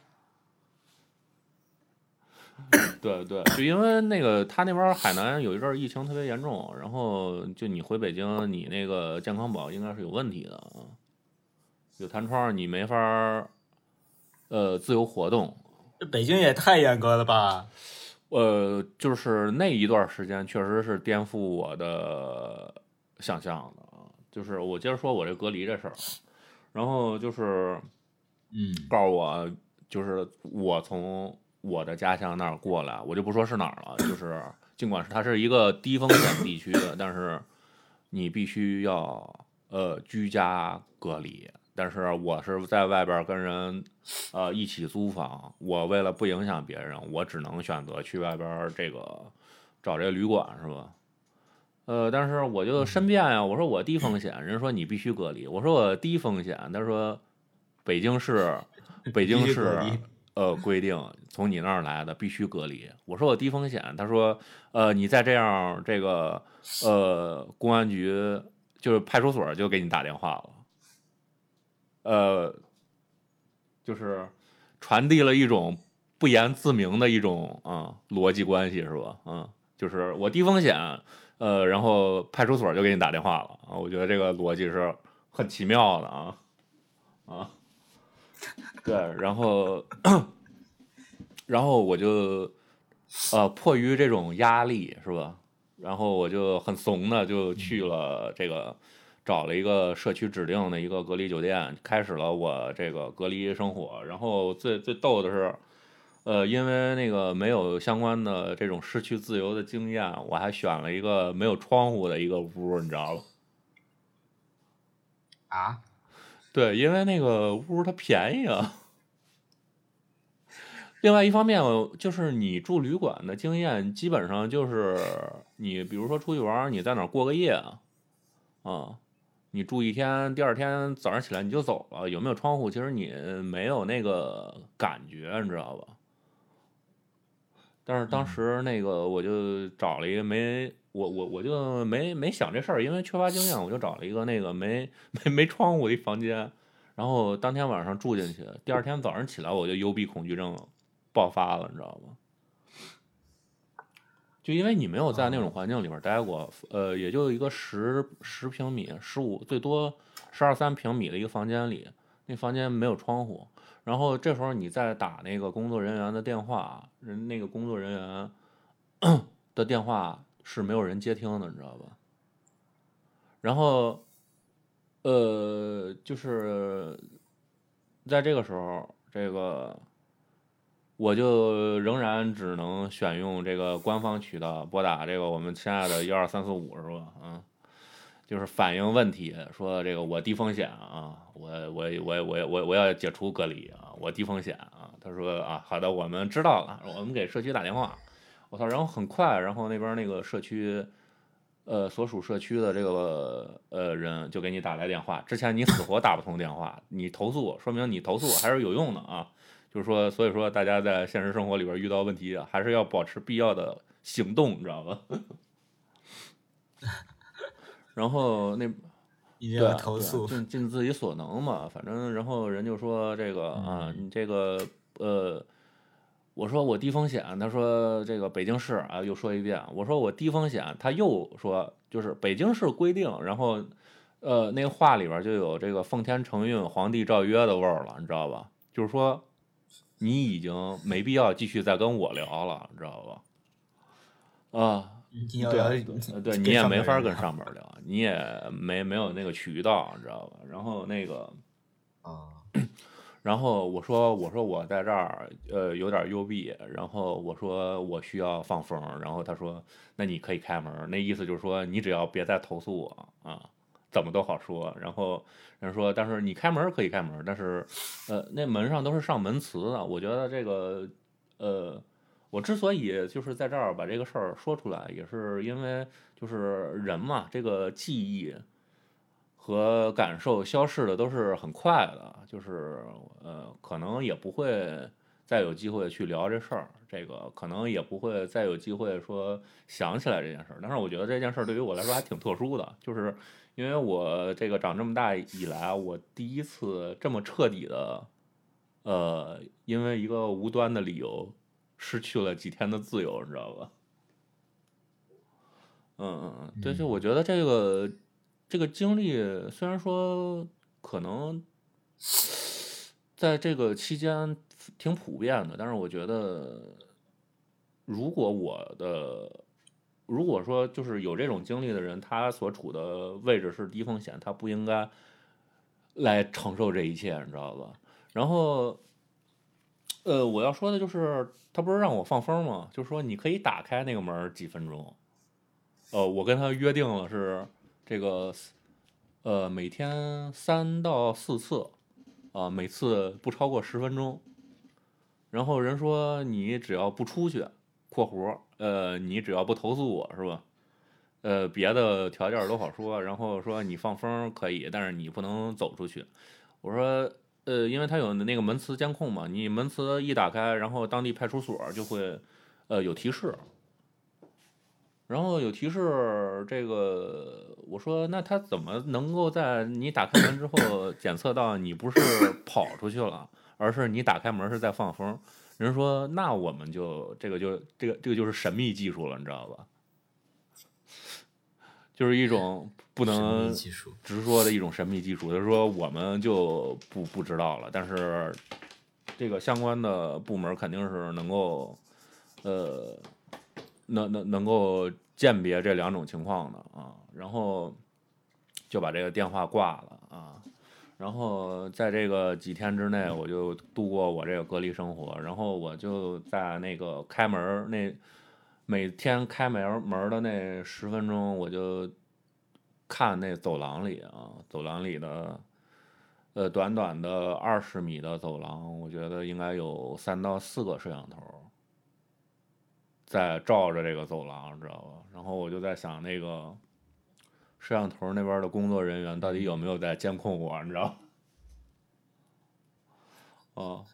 [3.03, 10.82] 对对，就因为那个他那边海南有一阵疫情特别严重，然后就你回北京，你那个健康宝应该是有问题的啊，
[12.03, 12.97] 有弹窗，你没法
[14.49, 15.57] 呃自由活动。
[16.11, 17.69] 北京也太严格了吧？
[18.31, 22.75] 呃，就是那一段时间，确实是颠覆我的
[23.21, 24.03] 想象的啊。
[24.31, 25.93] 就是我接着说我这隔离这事儿，
[26.73, 27.79] 然后就是，
[28.51, 29.51] 嗯，告诉我，
[29.89, 34.43] 就是我从我的家乡那儿过来，我就不说是哪儿了，就是
[34.77, 37.41] 尽管是它是一个低风险地区的，但是
[38.11, 41.49] 你必须要呃居家隔离。
[41.75, 43.85] 但是我是在外边跟人，
[44.33, 45.55] 呃，一起租房。
[45.59, 49.01] 我为了不影响别人，我只能选择去外边这个
[49.83, 50.93] 找这个旅馆，是吧？
[51.87, 55.47] 呃，但是我就申辩呀，我说我低风险，人说你必须隔离。
[55.47, 57.19] 我说我低风险，他说
[57.83, 58.57] 北京市
[59.13, 59.81] 北京市
[60.35, 60.97] 呃规定
[61.29, 62.89] 从你那儿来的必须隔离。
[63.05, 64.39] 我说我低风险，他说
[64.71, 66.41] 呃你再这样，这个
[66.85, 68.41] 呃公安局
[68.79, 70.51] 就是派出所就给你打电话了。
[72.03, 72.55] 呃，
[73.85, 74.29] 就是
[74.81, 75.79] 传递了一种
[76.19, 79.17] 不言自明的一种啊逻辑关系是吧？
[79.25, 80.77] 嗯，就是我低风险，
[81.39, 83.77] 呃，然后派出所就给你打电话了啊。
[83.77, 84.95] 我觉得这个逻辑是
[85.31, 86.37] 很奇妙的啊
[87.27, 87.51] 啊，
[88.85, 89.85] 对，然后
[91.47, 92.51] 然后我就
[93.33, 95.37] 呃迫于这种压力是吧？
[95.77, 98.77] 然后我就很怂的就去了这个。
[99.25, 104.03] 找了一个社区指定的一个隔离酒店，开始了我这个隔离生活。
[104.05, 105.55] 然后最最逗的是，
[106.25, 113.23] 呃，因为那个没有相关的这种失去自由的经验，我还选了一个没有窗户的一个屋，你知道吗？
[115.49, 115.81] 啊？
[116.53, 118.75] 对，因为那个屋它便宜啊。
[121.01, 121.61] 另外一方面，
[121.99, 124.99] 就是你住旅馆的经验，基本上就是
[125.57, 127.81] 你比如说出去玩，你在哪过个夜啊？
[128.63, 128.99] 啊。
[129.55, 132.71] 你住一天，第二天早上起来你就走了，有没有窗户？
[132.71, 133.13] 其实你
[133.43, 135.87] 没有那个感觉，你知道吧？
[137.85, 146.51] 但是当时那个我就找了一个没我我我就没没想这事儿，因为缺乏经验，我就找了一个那个没没没窗户的一房间，
[146.95, 150.57] 然后当天晚上住进去，第二天早上起来我就幽闭恐惧症
[151.13, 152.17] 爆发了，你知道吗？
[154.43, 159.97] 就因为你没有在那种环境里边待过，呃，也就一个十十平米、十五最多
[160.33, 161.89] 十二三平米的一个房间里，
[162.27, 163.47] 那房间没有窗户。
[163.85, 168.31] 然后这时候你再打那个工作人员的电话，人那个工作人员
[169.55, 171.97] 的电话是没有人接听的，你知道吧？
[173.41, 174.05] 然后，
[175.03, 176.99] 呃，就是
[178.07, 179.77] 在这个时候，这个
[181.03, 187.09] 我就仍然只能选用这个官方渠道拨打这个我们亲爱的幺二三四五，是吧？
[187.25, 187.43] 嗯。
[188.25, 194.91] 就是反映问题，说这个我低风险啊，我我我我我我要解除隔离啊，我低风险啊。
[195.01, 197.99] 他说啊，好的，我们知道了，我们给社区打电话。
[198.49, 200.87] 我操，然后很快，然后那边那个社区，
[201.65, 205.21] 呃，所属社区的这个呃人就给你打来电话。
[205.27, 209.27] 之前你死活打不通电话，你投诉，说明你投诉还是有用的啊。
[209.73, 214.99] 就是说，所以说大家在现实生活里边遇到问题，还是要保持必要的行动，你知道吧？
[217.95, 218.67] 然后那
[219.39, 221.69] 一定要投诉，尽 尽自己所能嘛。
[221.69, 224.59] 反正然后人就说这个啊，你这个
[224.99, 225.45] 呃，
[226.35, 233.63] 我说我低风险，他说这个北京市啊，又说一遍，我说我低风险，他又说就是北京市规定，然后
[234.21, 238.49] 呃，那个话里边就有这个奉天承运、皇帝诏曰的味儿了，你知道吧？
[238.73, 239.23] 就是说
[240.03, 243.23] 你已经没必要继续再跟我聊了，你知道
[244.51, 244.61] 吧？
[244.61, 244.91] 啊。
[245.51, 245.61] 对，
[246.23, 248.19] 对你也没法跟上边聊，你也
[248.51, 250.39] 没没有那个渠道，你知道吧？
[250.49, 251.31] 然后那个
[252.01, 252.33] 啊，
[253.23, 259.63] 然后我说我说我在这儿呃有点幽闭，然后我说我需要放风，然后他说
[259.97, 263.39] 那你可以开门，那意思就是说你只要别再投诉我啊，
[263.93, 264.77] 怎么都好说。
[264.81, 265.25] 然后
[265.61, 267.65] 人说但是你开门可以开门，但是
[268.09, 270.89] 呃那门上都是上门磁的，我觉得这个
[271.37, 271.81] 呃。
[272.33, 278.35] 我之所以就是在这儿把这个事儿说出来，也是因为就是人嘛，这个记忆
[279.37, 282.83] 和感受消逝的都是很快的，就是
[283.23, 284.89] 呃，可能也不会
[285.27, 290.59] 再有机会去聊这事儿，这个可能也不会再有机会说想起来这件事儿。
[290.63, 293.15] 但是我觉得这件事儿对于我来说还挺特殊的，就是
[293.55, 298.07] 因为我这个长这么大以来，我第一次这么彻底的，
[298.83, 301.33] 呃，因为一个无端的理由。
[301.85, 303.73] 失去了几天的自由，你知道吧？
[305.97, 307.91] 嗯嗯嗯，对，就我觉得这个
[308.49, 309.11] 这个经历，
[309.51, 310.47] 虽然说
[310.81, 311.45] 可能
[313.17, 314.37] 在这个期间
[314.79, 316.63] 挺普遍的，但是我觉得，
[317.85, 319.42] 如果我的
[320.15, 324.89] 如果说就是有这种经历的人，他所处的位置是低风险，他不应该
[325.95, 327.73] 来承受这一切，你知道吧？
[328.13, 328.79] 然后。
[330.05, 332.69] 呃，我要说的就是，他不是让我放风吗？
[332.73, 334.97] 就是说，你可以打开那个门几分钟。
[335.93, 337.47] 呃，我跟他约定了是
[337.87, 338.35] 这个，
[339.23, 341.71] 呃，每天三到四次，
[342.33, 344.21] 啊，每次不超过十分钟。
[345.31, 347.47] 然后人说你只要不出去
[347.89, 350.43] （括弧），呃，你只要不投诉我是吧？
[351.23, 353.03] 呃，别的条件都好说。
[353.03, 356.05] 然后说你放风可以，但是你不能走出去。
[356.61, 357.11] 我说。
[357.45, 362.21] 呃，因为他有那个门磁监控嘛，你门磁一打开，然后当地派出所就会，
[362.69, 363.37] 呃，有提示。
[365.09, 371.99] 然后有提示，这个我说，那他怎么能够在你打开门之后 检测到你不是
[372.47, 375.19] 跑出去了，而是你打开门是在放风？
[375.59, 379.67] 人说，那我们就这个就这个这个就是神秘技术了，你知道吧？
[381.95, 383.55] 就是一种不能
[384.03, 387.71] 直说的一种神秘技术，就是说我们就不不知道了。
[387.73, 388.35] 但是
[389.17, 391.79] 这个相关的部门肯定是能够，
[392.43, 392.99] 呃，
[393.87, 396.97] 能能能够鉴别这两种情况的啊。
[397.15, 397.73] 然后
[398.69, 400.43] 就把这个电话挂了啊。
[401.03, 405.21] 然后在这个几天之内，我就度过我这个隔离生活。
[405.21, 407.93] 然后我就在那个开门那。
[408.65, 411.91] 每天开门门的那十分钟，我就
[412.87, 415.39] 看那走廊里啊，走廊里的，
[416.35, 421.21] 呃，短短的二十米的走廊，我觉得应该有三到四个摄像头
[423.05, 425.03] 在照着这个走廊，知道吧？
[425.13, 426.57] 然后我就在想，那个
[427.63, 430.97] 摄像头那边的工作人员到底有没有在监控我，你知道？
[433.55, 433.87] 哦。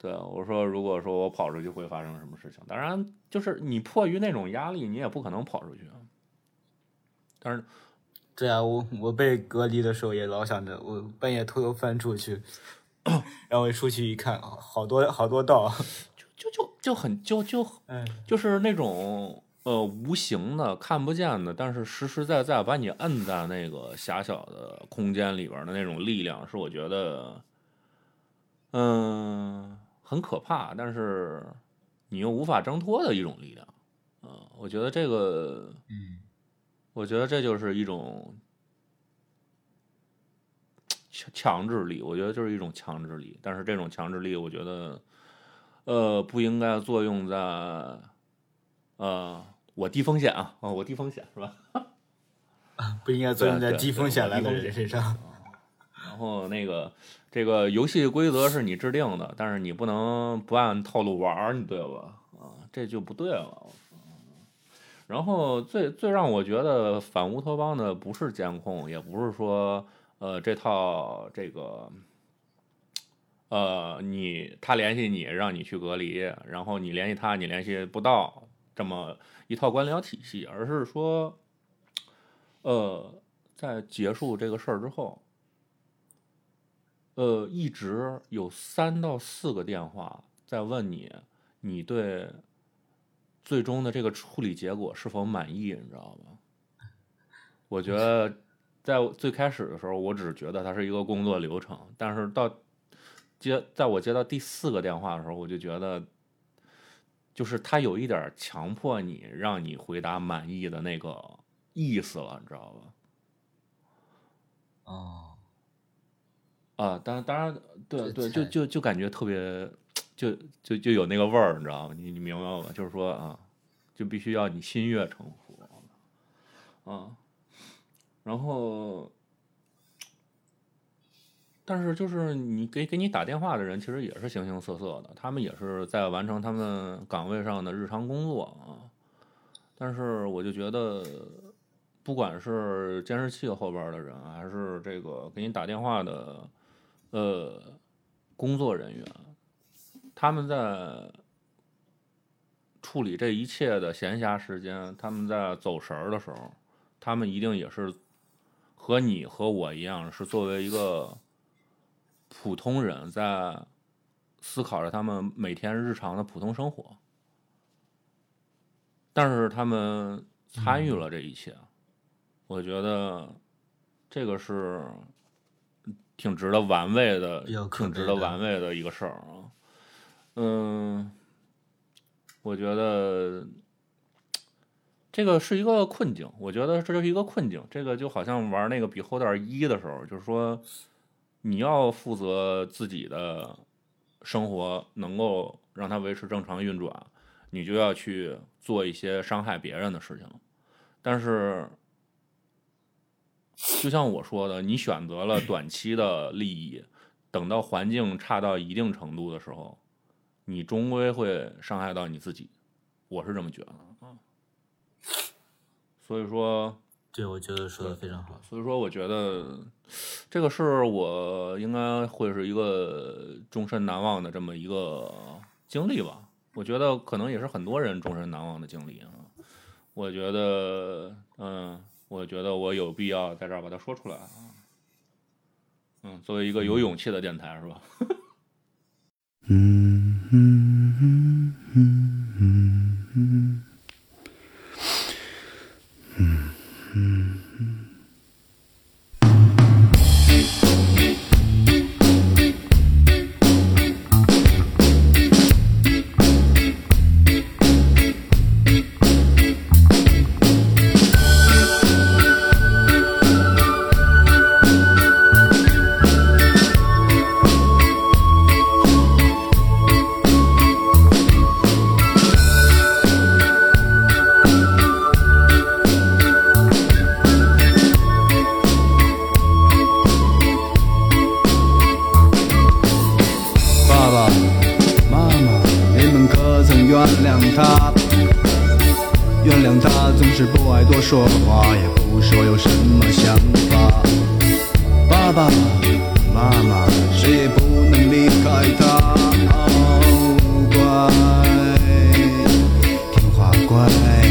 [0.00, 2.58] 对，我说，如果说我跑出去会发生什么事情？
[2.66, 5.88] 当然，就是你迫于那种压力，你也不可能跑出去。
[7.38, 7.64] 但是，
[8.34, 12.42] 对啊，我我被隔离的时候也老想着，我半夜偷偷翻出去，
[13.48, 15.72] 然后一出去一看，好多好多道，
[16.16, 27.42] 就就就就很就就嗯，就是那种呃无形的、看不见的，但是实实在在把你摁在那个狭小的空间里边的那种力量，是我觉得，
[28.72, 31.44] 嗯，很可怕，但是
[32.08, 33.66] 你又无法挣脱的一种力量。
[34.22, 36.18] 嗯，我觉得这个，嗯，
[36.92, 38.34] 我觉得这就是一种
[41.10, 45.00] 强强制力，我觉得就是一种强制力，但是这种强制力，我觉得。
[45.84, 47.36] 呃，不应该作用在，
[48.98, 49.44] 呃，
[49.74, 51.54] 我低风险啊，啊，我低风险是吧？
[53.04, 55.16] 不应该作用在低风险来的人身上。
[56.04, 56.92] 然后那个，
[57.30, 62.18] 这个游戏规则是你制定的，但是你不能不按套路玩你对吧？
[62.38, 63.66] 啊，这就不对了。
[65.06, 69.86] 然后最最让我觉得反乌托邦的不是监控，也不是说，
[70.18, 71.90] 呃，这套这个。
[73.48, 78.44] 呃，你他联系你，让你去隔离，然后你联系他，你联系不到，
[78.74, 81.38] 这么一套官僚体系，而是说，
[82.62, 83.14] 呃，
[83.54, 85.22] 在结束这个事儿之后，
[87.14, 91.12] 呃，一直有三到四个电话在问你，
[91.60, 92.30] 你对
[93.44, 96.38] 最终的这个处理结果是否满意，你知道吗？
[97.68, 98.34] 我觉得
[98.82, 102.54] 在最开始的时候，我只觉得它是一个工作流程，但是到。
[103.38, 106.00] 接，在我接到第四个电话的时候，我就觉得，
[107.34, 111.38] 就是他有一点强迫你，让你回答满意的那个
[111.72, 112.92] 意思了，你知道吧？
[114.84, 115.32] 哦，
[116.76, 117.58] 啊，当然，当然，
[117.88, 119.70] 对对，就就就感觉特别，
[120.16, 121.94] 就就就有那个味儿，你知道吗？
[121.98, 122.64] 你你明白吗？
[122.74, 123.38] 就是说啊，
[123.94, 125.58] 就必须要你心悦诚服，
[126.90, 127.16] 啊，
[128.22, 129.10] 然后。
[131.64, 138.82] 但是，就是你给给你打电话的人，其实也是形形色色的，他们也是在完成他们岗位上的日常工作啊。
[139.78, 141.04] 但是，我就觉得，
[142.02, 146.48] 不管是监视器后边的人，还是这个给你打电话的
[147.10, 147.62] 呃
[148.36, 149.04] 工作人员，
[150.16, 151.08] 他们在
[152.82, 156.52] 处理这一切的闲暇时间，他们在走神儿的时候，
[156.98, 157.94] 他们一定也是
[158.74, 161.16] 和你和我一样，是作为一个。
[162.34, 163.66] 普通人在
[164.40, 166.96] 思考着他们每天日常的普通生活，
[169.12, 171.54] 但是他们参与了这一切，
[172.46, 173.28] 我觉得
[174.08, 174.82] 这个是
[176.16, 179.52] 挺值得玩味的，挺值得玩味的一个事儿啊。
[180.36, 181.12] 嗯，
[182.40, 183.46] 我觉得
[185.12, 187.62] 这个是一个困境，我觉得这就是一个困境。
[187.70, 190.60] 这个就好像玩那个比后点一的时候，就是说。
[191.44, 193.58] 你要负责自己的
[194.22, 197.06] 生活，能够让它维持正常运转，
[197.50, 200.26] 你就要去做一些伤害别人的事情。
[201.02, 201.68] 但是，
[203.56, 206.84] 就像我说的，你选择了短期的利益，
[207.32, 209.76] 等到环境差到一定程度的时候，
[210.44, 212.48] 你终归会伤害到你自己。
[213.08, 213.74] 我是这么觉得。
[216.00, 216.78] 所以说。
[217.14, 218.40] 对，我觉得说的非常好。
[218.48, 219.58] 所以说，我觉得
[220.30, 225.12] 这个是我应该会是一个终身难忘的这么一个
[225.68, 226.22] 经历吧。
[226.54, 229.08] 我觉得可能也是很多人终身难忘的经历啊。
[229.92, 234.28] 我觉得，嗯，我觉得我有必要在这儿把它说出来啊。
[236.04, 237.80] 嗯，作为一个有勇气的电台，是吧？
[239.48, 243.41] 嗯嗯嗯嗯嗯嗯。
[289.44, 293.36] 原谅他总是不爱多说话，也不说有什么想
[293.68, 294.02] 法。
[295.10, 295.50] 爸爸
[296.32, 298.84] 妈妈谁也不能离开他。
[299.50, 300.00] 好
[300.70, 300.76] 乖。
[303.12, 304.21] 听话乖。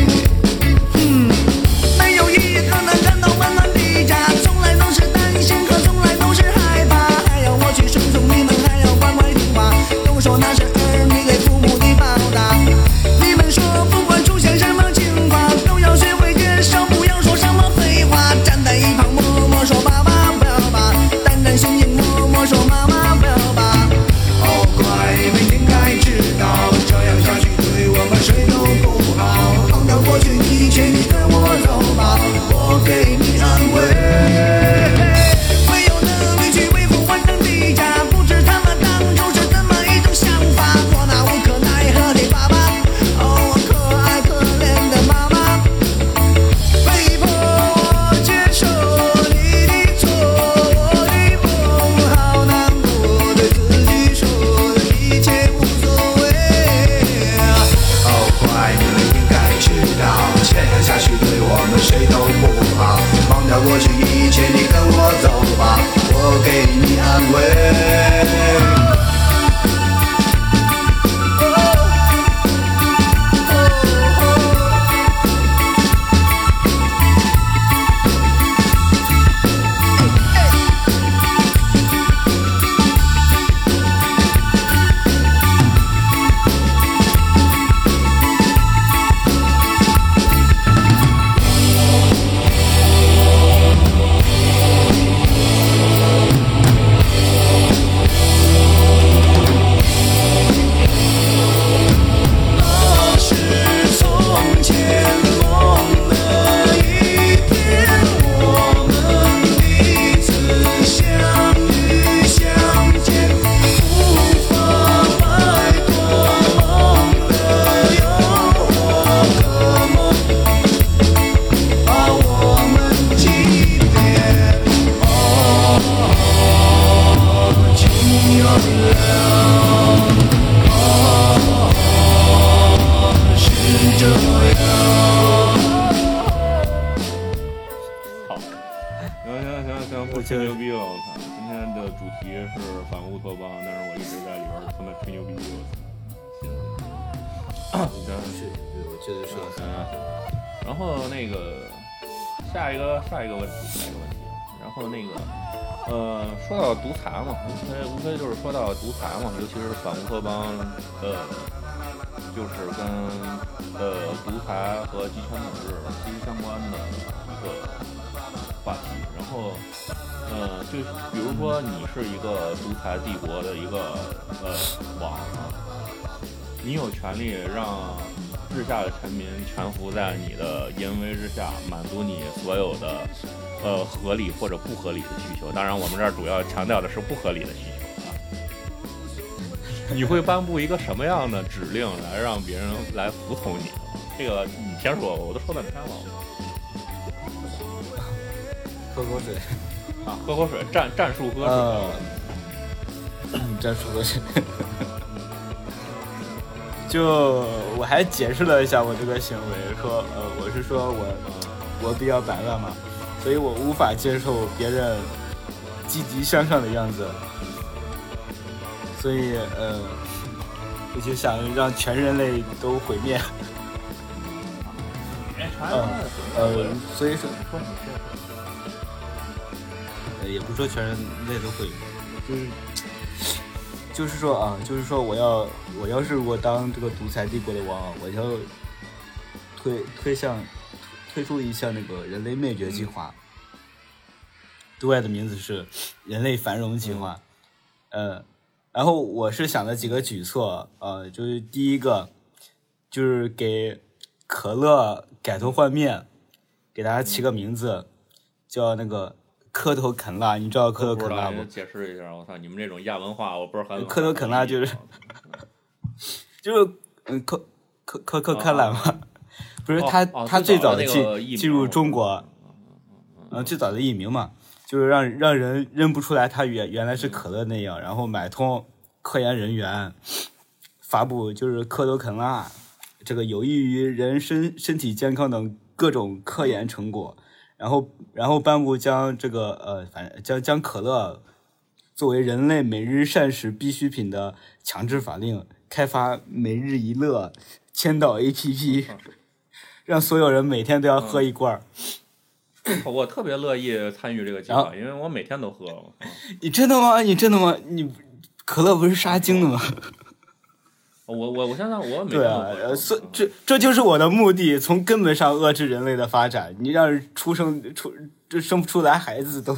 [185.51, 185.55] 求。
[185.55, 188.15] 当然，我们这儿主要强调的是不合理的需求啊。
[189.93, 193.63] 你会颁布一个什么样的指令来让别人来服从你？
[194.17, 195.89] 这个你先说，我都说半天了。
[198.93, 199.35] 喝口水
[200.05, 201.45] 啊，喝口水，战战术喝
[203.31, 204.21] 水，战术喝水。
[206.89, 207.45] 就
[207.77, 211.05] 我还解释了一下我这个行为，说呃，我是说我
[211.81, 212.73] 我比较摆烂嘛，
[213.23, 214.97] 所以我无法接受别人
[215.91, 217.05] 积极向上的样子，
[219.01, 219.77] 所以呃，
[220.95, 223.19] 我就想让全人类都毁灭。
[225.37, 225.83] 嗯
[226.37, 226.65] 呃，
[226.95, 227.29] 所以说。
[230.21, 230.95] 呃也不说全人
[231.27, 231.67] 类都毁
[232.27, 232.47] 灭，
[233.93, 235.47] 就是就是说啊，就是说我要
[235.79, 238.23] 我要是我当这个独裁帝国的王，我要
[239.61, 240.41] 推推向
[241.13, 243.13] 推出一项那个人类灭绝计划，
[244.81, 245.67] 对外的名字是
[246.05, 247.21] 人类繁荣计划，
[247.89, 248.25] 呃，
[248.71, 252.09] 然后我是想了几个举措，呃，就是第一个
[252.89, 253.79] 就是给
[254.25, 256.07] 可乐改头换面，
[256.73, 257.87] 给大家起个名字，
[258.47, 259.15] 叫那个。
[259.53, 261.43] 磕头啃蜡，你知道磕头啃蜡不？
[261.43, 263.85] 解释一下，我操，你们这种亚文化，我不是很。
[263.85, 264.77] 磕头啃蜡就是，
[266.41, 266.71] 就是
[267.03, 267.45] 嗯，磕
[267.83, 269.01] 磕磕磕磕懒嘛，
[269.67, 272.23] 不是他他最早的进进入中国，
[273.29, 274.31] 嗯，最早的译名嘛，
[274.71, 278.65] 就是让让人认不出来他原原来是可乐那样，然后买通
[279.01, 279.93] 科研人员，
[280.79, 282.49] 发布就是磕头啃蜡，
[283.03, 287.17] 这个有益于人身身体健康等各种科研成果。
[287.57, 291.21] 然后，然后颁布将这个呃，反正将将可乐
[291.93, 297.33] 作为人类每日膳食必需品的强制法令，开发每日一乐
[297.73, 298.85] 签到 APP，
[299.83, 301.61] 让所有人每天都要喝一罐。
[302.85, 305.65] 我特别乐意参与这个计划，因为我每天都喝。
[306.41, 307.01] 你真的吗？
[307.01, 307.57] 你真的吗？
[307.67, 307.91] 你
[308.45, 309.59] 可乐不是杀精的吗？
[311.07, 316.55] 我我我想想我对啊，所这这就是我的目的，从根本上遏制人类的发展。
[316.59, 317.93] 你让出生出
[318.29, 319.57] 这生不出来孩子都，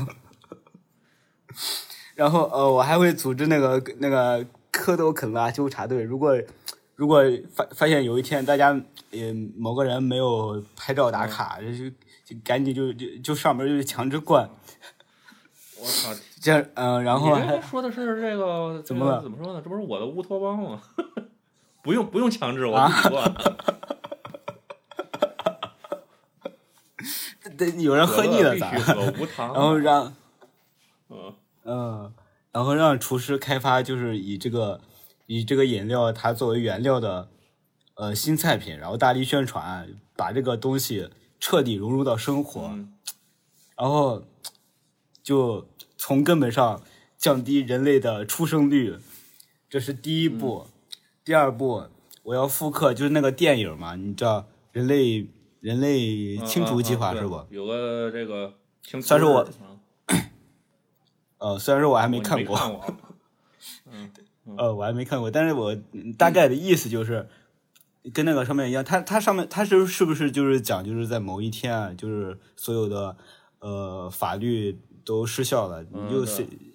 [2.15, 6.01] 然后呃，我还会组织那个那个蝌蚪啃拉纠察队。
[6.01, 6.35] 如果
[6.95, 7.21] 如果
[7.53, 8.75] 发发现有一天大家
[9.11, 11.67] 也某个人没有拍照打卡，就
[12.33, 14.49] 就赶紧就就就上门就强制灌。
[15.79, 16.13] 我操！
[16.41, 19.21] 这样嗯，然后还说的是这个 怎么了？
[19.21, 19.61] 怎么说呢？
[19.63, 20.81] 这不是我的乌托邦吗？
[21.83, 23.21] 不用不用强制我自己做，
[27.57, 28.71] 得有人喝腻了咋？
[29.37, 30.13] 然后让，
[31.09, 31.33] 嗯
[31.65, 32.13] 嗯，
[32.53, 34.79] 然后让厨师开发就是以这个
[35.25, 37.27] 以这个饮料它作为原料的
[37.95, 41.09] 呃新菜品，然后大力宣传，把这个东西
[41.45, 42.73] 彻底融入到生活，
[43.75, 44.23] 然后
[45.21, 45.67] 就
[45.97, 46.81] 从根本上
[47.17, 48.95] 降低人类的出生率，
[49.69, 50.67] 这是第一步。
[51.25, 51.87] 第二步
[52.23, 55.27] 我要复刻，就是那个电影嘛，你知道人类
[55.59, 57.45] 人类清除计划是不？
[57.49, 58.53] 有个这个，
[59.01, 59.49] 虽然说我，
[61.39, 62.57] 呃，虽然说我还没看过，
[63.91, 64.09] 嗯，
[64.57, 65.75] 呃，我还没看过，但是我
[66.17, 67.27] 大概的意思就是
[68.11, 73.15] 跟那个上面一样，它它上面它是是不是就是讲就是在某一天啊，就是所有的
[73.59, 76.25] 呃法律都失效了，你就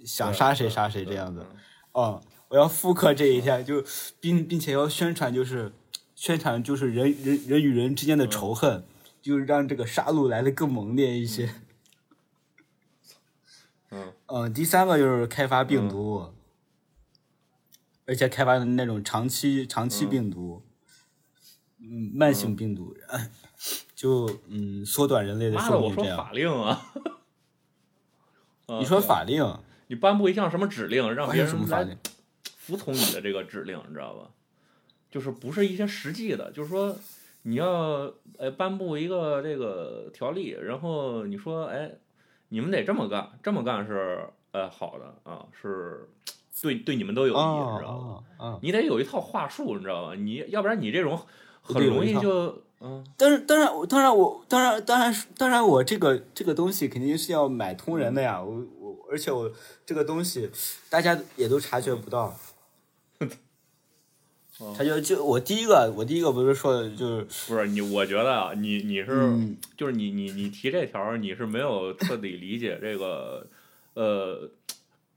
[0.04, 1.44] 想杀谁杀谁这样子，
[1.92, 2.22] 哦。
[2.50, 3.84] 我要复刻这一天，就
[4.20, 5.70] 并并且要宣传，就是
[6.14, 8.86] 宣传，就是人人人与人之间的仇恨，
[9.20, 11.56] 就是让这个杀戮来的更猛烈一些。
[13.92, 14.14] 嗯。
[14.28, 16.32] 嗯，第三个就是开发病毒，
[18.06, 20.62] 而且开发的那种长期长期病毒，
[21.90, 22.94] 嗯，慢性病毒，
[23.94, 26.16] 就嗯缩短人类的寿命这样。
[26.16, 26.92] 法令啊！
[28.80, 29.42] 你说法令？
[29.86, 31.96] 你颁布一项什么指令，让别人来？
[32.56, 34.28] 服从你的这个指令，你知道吧？
[35.10, 36.94] 就是不是一些实际的，就是说
[37.42, 41.90] 你要呃颁布一个这个条例，然后你说哎，
[42.50, 46.10] 你们得这么干，这么干是呃好的啊，是
[46.60, 48.44] 对对你们都有益，你知道哦吧？
[48.44, 50.14] 哦，你得有一套话术，你知道吧？
[50.14, 51.18] 你要不然你这种
[51.74, 58.40] 很容易就嗯但是，当然，我当然，我当然，当然，当然，我这个这个东西肯定是要买通人的呀。
[58.40, 59.50] 我我，而且我
[59.84, 60.48] 这个东西
[60.88, 62.36] 大家也都察觉不到。
[64.58, 73.46] 哦他就就我第一个，我第一个不是说的就是不是你，我觉得啊，你你是、嗯就是你你你提这条，你是没有彻底理解这个
[73.94, 74.50] 呃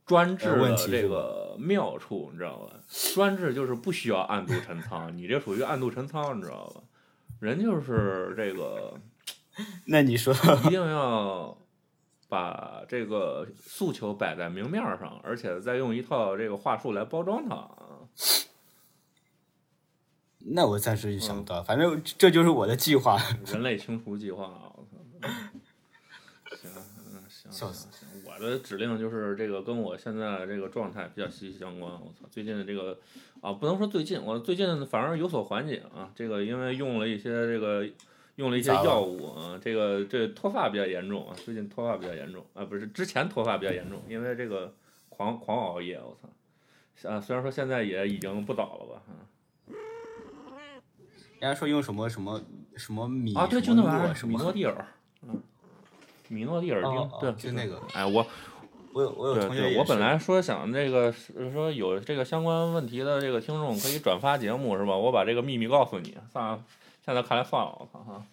[0.04, 2.74] 专制的这个妙处，你知道吧？
[3.14, 6.82] 专制就是不需要暗度陈仓，你这属于暗度陈仓，你知道吧？
[7.40, 8.94] 人就是这个
[9.86, 10.34] 那你说，
[10.64, 11.56] 一定要
[12.28, 17.78] 把这个诉求摆在明面上，而且再用一套这个话术来包装它啊。
[20.44, 23.16] 那我暂时就想不到，反正这就是我的计划。
[23.46, 24.71] 人类清除计划啊！
[27.52, 28.22] 行，嗯，行，笑死行行。
[28.24, 31.92] 我的指令就是这个跟我现在这个状态比较息息相关。
[31.92, 32.98] 我操，最近的这个
[33.40, 36.10] 啊，不能说最近，我最近反而有所缓解啊。
[36.14, 37.86] 这个因为用了一些这个
[38.36, 44.74] 用了一些药物啊，这个这脱发比较严重啊，最近脱发比较严重啊，不是之前脱发比较严重，因为这个
[45.08, 46.28] 狂狂熬夜，我操！
[47.10, 49.12] 啊，虽然说现在也已经不早了吧，啊
[51.40, 52.40] 人家说用什么什么
[52.76, 54.86] 什么米啊，对，就那玩意儿，诺什么，米诺地尔，
[55.22, 55.42] 嗯，
[56.32, 58.26] 米诺地尔丁，哦哦对，就那个哎，我
[58.92, 61.12] 我有我有同学我本来说想这个
[61.52, 64.96] 说有这个相关问题的这个听众可以转发节目是吧？
[64.96, 66.64] 我把这个秘密告诉你，算了，
[67.04, 68.24] 现在看来算了，我操哈。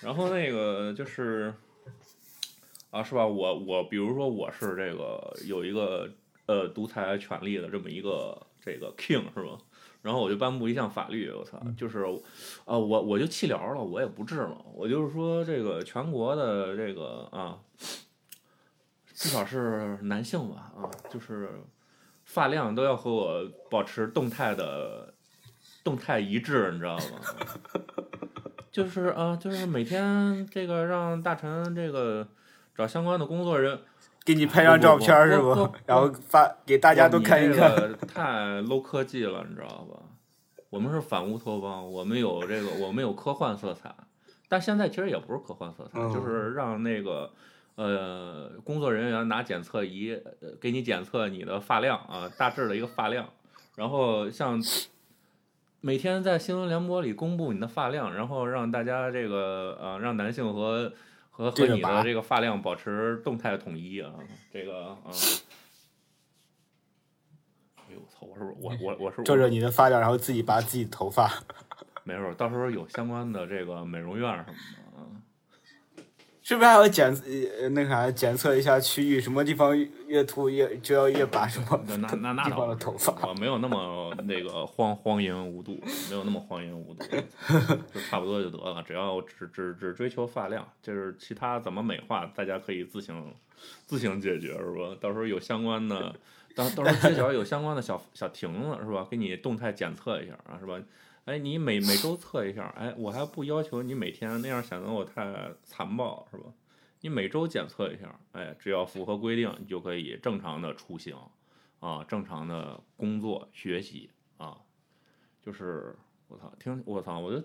[0.00, 1.52] 然后那个就是
[2.90, 3.26] 啊，是吧？
[3.26, 6.08] 我我比如说我是这个有一个
[6.46, 9.58] 呃独裁权力的这么一个这个 king 是吧？
[10.02, 12.04] 然后我就颁布一项法律，我操，就是
[12.64, 17.58] 啊，我我就弃疗了，我也不治了，我就是说这个全国的这个啊，
[19.14, 21.50] 至少是男性吧啊，就是
[22.24, 25.12] 发量都要和我保持动态的
[25.84, 27.20] 动态一致，你知道吗？
[28.72, 32.26] 就是啊，就是每天这个让大臣这个
[32.74, 33.78] 找相关的工作人，
[34.24, 35.48] 给你拍张照片是不
[35.86, 37.96] 然后发给大家都看一看。
[38.06, 40.02] 太 low 科技了，你知道吧？
[40.68, 43.92] 我们是反乌托邦，我们有这个，我们有科幻色彩，
[44.48, 47.32] 但现在其实也不是科幻色彩，嗯就是让那个
[47.74, 53.28] 呃工作人员拿检测仪呃给你检测你的发量啊，大致的一个发量，
[53.74, 54.62] 然后像
[55.80, 60.92] 每天在新闻联播里公布你的发量，然后让大家这个呃让男性和
[61.30, 64.12] 和和你的这个发量保持动态统一啊，
[64.52, 65.12] 这个嗯。
[67.76, 68.26] 哎呦我操！
[68.26, 71.28] 我是不是我我我是照着你的发量，然后自己拔自己头发。
[72.04, 74.79] 没事，到时候有相关的这个美容院什么的啊。
[76.42, 77.14] 是不是还要检
[77.60, 79.76] 呃那个啥检测一下区域，什么地方
[80.06, 83.28] 越秃越就要越拔什么那那那那地方的头发？
[83.28, 85.78] 我没有那么那个荒荒淫无度，
[86.08, 87.04] 没有那么荒淫无度，
[87.92, 88.82] 就差不多就得了。
[88.82, 93.34] 只要只只只追求发量，就是其他怎么美化，大家可以自行
[93.86, 94.96] 自行解决，是吧？
[94.98, 96.14] 到时候有相关的，
[96.56, 99.06] 到到时候街角有相关的小小亭子，是吧？
[99.10, 100.80] 给你动态检测一下啊，是吧？
[101.26, 106.44] 哎，你每每周测一下，哎，我还不要求你每天那样显得我太残暴，是吧？
[107.02, 111.16] 你每周检测一下，哎，只要符合规定，你就可以正常的出行，
[111.78, 114.58] 啊，正常的工作学习啊，
[115.40, 115.96] 就是
[116.28, 117.40] 我操，听我操，我就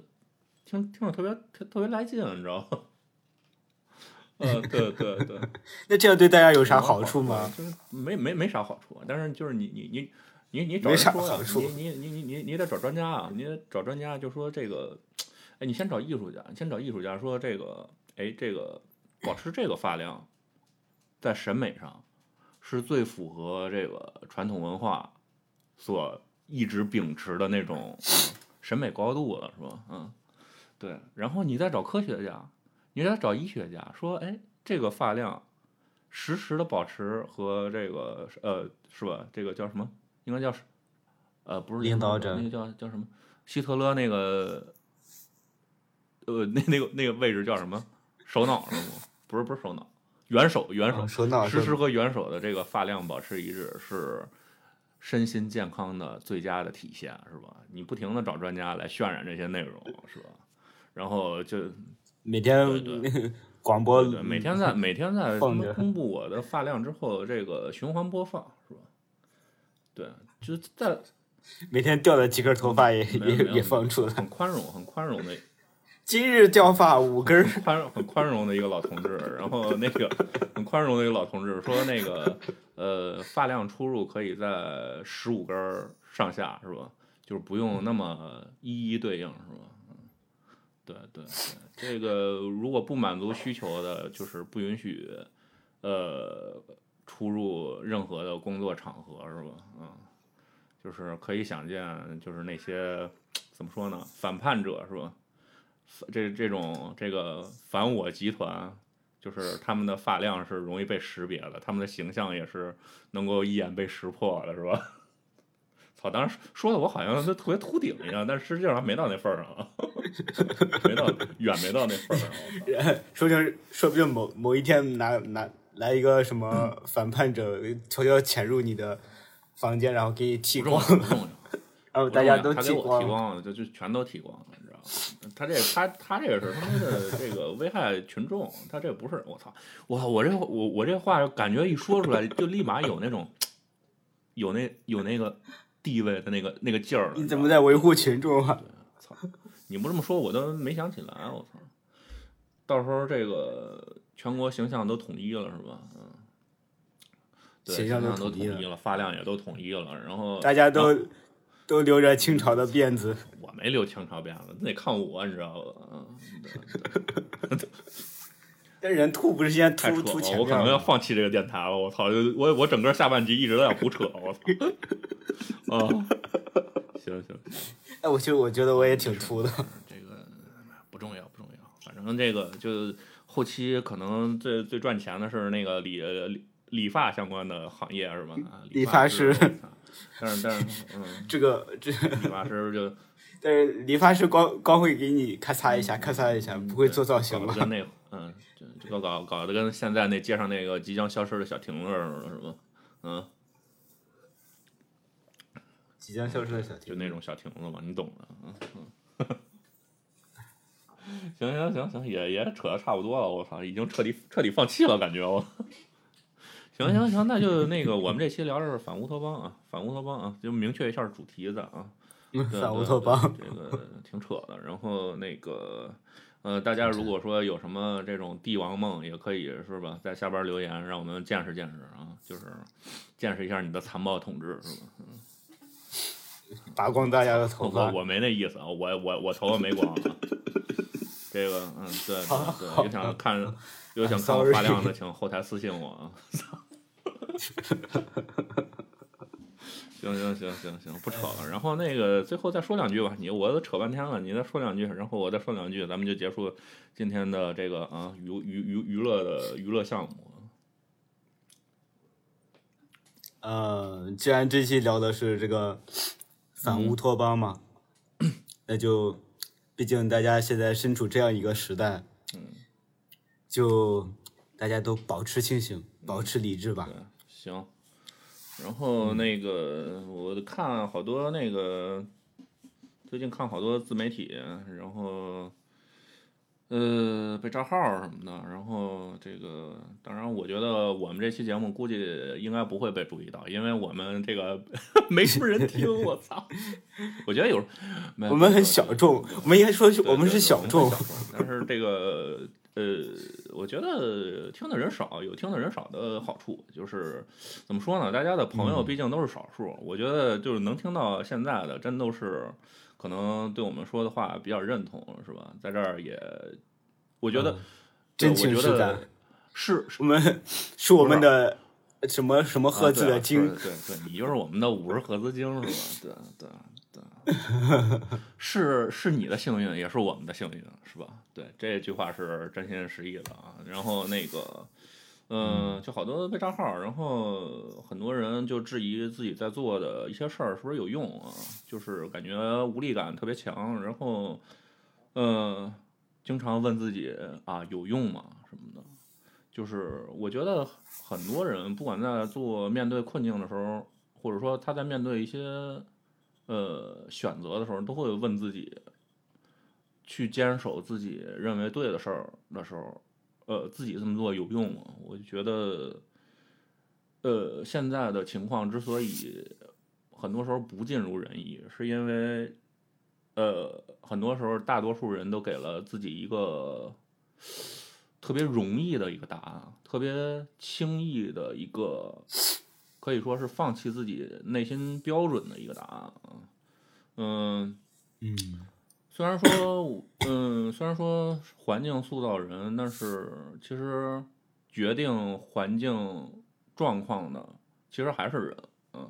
[0.66, 2.80] 听听着特别特特别来劲，你知道吗？
[4.38, 5.40] 呃，对对对，
[5.88, 7.50] 那这样对大家有有啥好处吗？？
[7.58, 10.12] 就是没没没啥好处，但是就是你你你
[10.64, 11.38] 你你找人说呀
[11.76, 14.98] 你你你你你你得找专家啊，你得找专家就说这个，
[15.60, 18.82] 哎，你先找艺术家，你先找艺术家说这个，哎，这个
[19.22, 20.26] 保持这个发量，
[21.20, 22.02] 在审美上
[22.62, 25.12] 是最符合这个传统文化
[25.78, 29.84] 所一直秉持的那种嗯 审美高度了，是吧？
[29.90, 30.14] 嗯，
[30.80, 30.98] 对。
[31.16, 32.50] 然后你再找科学家，
[32.94, 35.44] 你再找医学家，说，哎，这个发量
[36.10, 39.28] 实时的保持和这个呃，是吧？
[39.34, 39.90] 这个叫什么？
[40.26, 40.62] 应该叫是
[41.46, 43.08] 呃，不是领导者那个叫叫什么？
[43.46, 44.74] 希特勒那个
[46.26, 47.84] 呃，那那个那个位置叫什么？
[48.26, 48.82] 首脑是吗？
[49.28, 49.88] 不是不是首脑，
[50.30, 54.28] 元首元首嗯，首脑是实时和元首的这个发量保持一致是
[55.00, 57.56] 身心健康的最佳的体现，是吧？
[57.72, 60.30] 你不停的找专家来渲染这些内容，是吧？
[60.96, 61.60] 然后就
[62.24, 68.44] 每天对广播对对每天在每天在公布我的发量之后，这个循环播放？
[69.96, 70.08] 对，
[70.42, 71.00] 就在
[71.72, 74.14] 每天掉的几根头发也也也放出来。
[74.14, 75.36] 很宽容，很宽容的，
[76.04, 80.08] 今日掉发五根儿， 宽很宽容的一个老同志，然后那个
[80.54, 82.38] 很宽容的一个老同志说，那个
[82.76, 85.56] 呃发量出入可以在十五根
[86.12, 86.92] 上下，是吧？
[87.26, 89.72] 就是不用那么一一对应，是吧？
[89.90, 89.96] 嗯，
[90.86, 91.32] 对对对，
[91.76, 95.10] 这个如果不满足需求的，就是不允许
[95.82, 96.62] 呃
[97.06, 99.52] 出入任何的工作场合，是吧？
[99.80, 99.88] 嗯，
[100.84, 103.10] 就是可以想见，就是那些
[103.52, 105.14] 怎么说呢，反叛者，是吧？
[106.12, 108.76] 这这种这个反我集团，
[109.22, 112.76] 就是他们的发量是容易被识别的，他们的形象也是
[113.12, 114.82] 能够一眼被识破的，是吧？
[115.96, 119.70] 操，当时说的我好像都特别秃顶一样，但实际上还没到那份儿上，
[120.84, 122.30] 没到远没到那份儿上。
[123.14, 127.60] 说不定说不定某某一天拿拿来一个什么反叛者，
[127.90, 129.00] 悄悄潜入你的
[129.56, 131.30] 房间，然后给你剃光，了，
[131.92, 135.32] 然后大家都他给我光剃光了，就就全都剃光了，你知道吗？
[135.36, 139.54] 他这他他这个是他妈的这个危害群众，他这不是我操，
[139.88, 143.30] 我我这我我这话感觉一说出来就立马有那种
[144.36, 145.40] 有那有那个
[145.82, 147.14] 地位的那个那个劲儿了。
[147.16, 148.62] 你怎么在维护群众啊？
[149.00, 149.16] 操！
[149.68, 151.08] 你不这么说，我都没想起来。
[151.34, 151.60] 我操！
[152.68, 155.80] 到时候这个全国形象都统一了，是吧？
[155.96, 156.02] 嗯，
[157.64, 160.98] 对，形象都都统一了发量也都统一了，然后大家都
[161.68, 165.82] 都留着清朝的辫子，我没留清朝辫子，那得看我，你知道吧？
[165.92, 167.60] 嗯，
[168.80, 170.78] 但人吐不是现在太扯了，秃秃前我可能要？
[170.78, 171.76] 放弃这个电台了。
[171.76, 172.06] 我操！
[172.38, 174.40] 我我整个下半集一直在胡扯，我操！
[175.76, 175.90] 啊，
[177.04, 177.36] 行行。
[178.02, 179.50] 哎，我其实我觉得我也挺秃的，
[179.88, 180.24] 这个
[180.92, 182.94] 不重要，不重要，反正这个就
[183.36, 188.34] 后期可能最最赚钱的是那个理理理发相关的行业是吧？
[188.50, 189.36] 啊理发发师
[190.22, 192.96] 但是但是嗯，这个这理发师就
[193.44, 197.54] 但是理发师光光会给你咔嚓一下，咔嚓一下，不会做造型了？
[197.54, 202.56] 跟那嗯，就这个搞搞得跟现在那街上那个即将消失的小亭子似的，是吧？
[203.04, 203.28] 嗯，
[206.00, 208.28] 即将消失的小亭，就那种小亭子嘛，你懂的。
[208.46, 208.54] 嗯
[209.20, 209.38] 嗯。
[211.38, 215.46] 行行行行，也也扯的差不多了，我操，已经彻底彻底放弃了，感觉我。
[216.78, 221.86] 行行行，那就那个，我们这期聊的是反乌托邦啊，反乌托邦啊，就明确一下主题的啊。
[222.52, 223.34] 反乌托邦。
[223.38, 224.60] 这个挺扯的。
[224.66, 225.94] 然后那个，
[226.42, 232.42] 呃，大家如果说有什么这种帝王梦，也可以是吧，在下边留言，让我们见识见识啊，就是
[233.18, 234.88] 见识一下你的残暴统治，是吧？
[236.76, 239.96] 拔光大家的头发，我没那意思啊，我我我头发没光啊。
[241.36, 242.24] 这个，嗯，对对
[242.60, 243.54] 对，有想看
[243.96, 246.12] 有想看我发量的，请后台私信我啊。
[250.00, 251.50] 行行行行行，不扯了。
[251.50, 256.56] 然后那个最后再说两句吧，你我都扯半天了，你再说两句，然后我再说两句，咱们就结束
[256.96, 260.16] 今天的这个啊娱娱娱娱乐的娱乐项目。
[263.42, 265.82] 呃，既然这期聊的是这个
[266.54, 267.60] 反乌托邦嘛，
[268.68, 269.20] 那就
[269.76, 272.04] 毕竟大家现在身处这样一个时代，
[272.34, 272.42] 嗯，
[273.50, 274.10] 就
[274.58, 276.96] 大家都保持清醒，保持理智吧对。，
[277.28, 277.66] 行。
[278.64, 282.06] 然后那个，我看好多那个，
[283.10, 285.52] 最近看好多自媒体，然后，
[286.70, 288.32] 呃，被账号什么的。
[288.50, 294.60] 然后这个，当然，我觉得我们这期节目估计应该不会被注意到，因为我们这个
[295.10, 295.86] 没什么人听。
[296.04, 296.48] 我操！
[297.28, 297.64] 我觉得有，
[298.30, 300.98] 我们很小众，我们应该说我们是小众我们。
[300.98, 302.42] 是小众，但是这个
[302.74, 302.84] 呃，
[303.54, 307.24] 我觉得听的人少，有听的人少的好处就是
[307.66, 308.12] 怎么说呢？
[308.12, 312.48] 大家的朋友毕竟都是少数，我觉得就是能听到现在的，真都是
[313.06, 315.54] 可能对我们说的话比较认同，是吧？
[315.62, 316.20] 在这儿也，
[317.20, 317.58] 我觉得、嗯
[318.18, 318.98] 真情实感
[319.54, 320.42] 是是我们
[320.78, 321.58] 是我们的
[322.08, 326.16] 什么什么赫兹啊对啊的精，对对对，你就是我们的五十赫兹精是吧？
[326.40, 326.48] 对
[326.94, 328.02] 对对，
[328.40, 331.06] 是是你的幸运，也是我们的幸运，是吧？
[331.34, 333.56] 对，这句话是真心实意的啊。
[333.66, 334.66] 然后那个，
[335.28, 341.32] 嗯，就好多被账号，然后很多人就质疑自己在做的一些事儿是不是有用啊，
[341.66, 344.40] 就是感觉无力感特别强，然后，
[345.14, 345.74] 嗯，
[346.24, 347.16] 经常问自己
[347.46, 348.84] 啊有用吗什么的。
[349.52, 350.68] 就是我觉得
[351.04, 353.88] 很多人不管在做面对困境的时候，
[354.22, 355.40] 或者说他在面对一些
[356.46, 358.80] 呃选择的时候，都会问自己，
[360.04, 363.02] 去坚守自己认为对的事儿的时候，
[363.46, 364.82] 呃，自己这么做有用吗？
[365.04, 366.02] 我就觉得，
[367.22, 369.46] 呃，现在的情况之所以
[370.12, 372.56] 很多时候不尽如人意，是因为
[373.36, 376.94] 呃，很多时候大多数人都给了自己一个
[378.22, 382.24] 特别容易的一个答案，特别轻易的一个，
[383.00, 386.14] 可以说是放弃自己内心标准的一个答案。
[387.18, 387.78] 嗯
[388.22, 388.36] 嗯，
[389.16, 394.22] 虽然说，嗯，虽然说环境塑造人，但是其实
[394.68, 396.44] 决定环境
[396.76, 397.48] 状况的，
[397.90, 398.58] 其实还是人。
[398.94, 399.10] 嗯，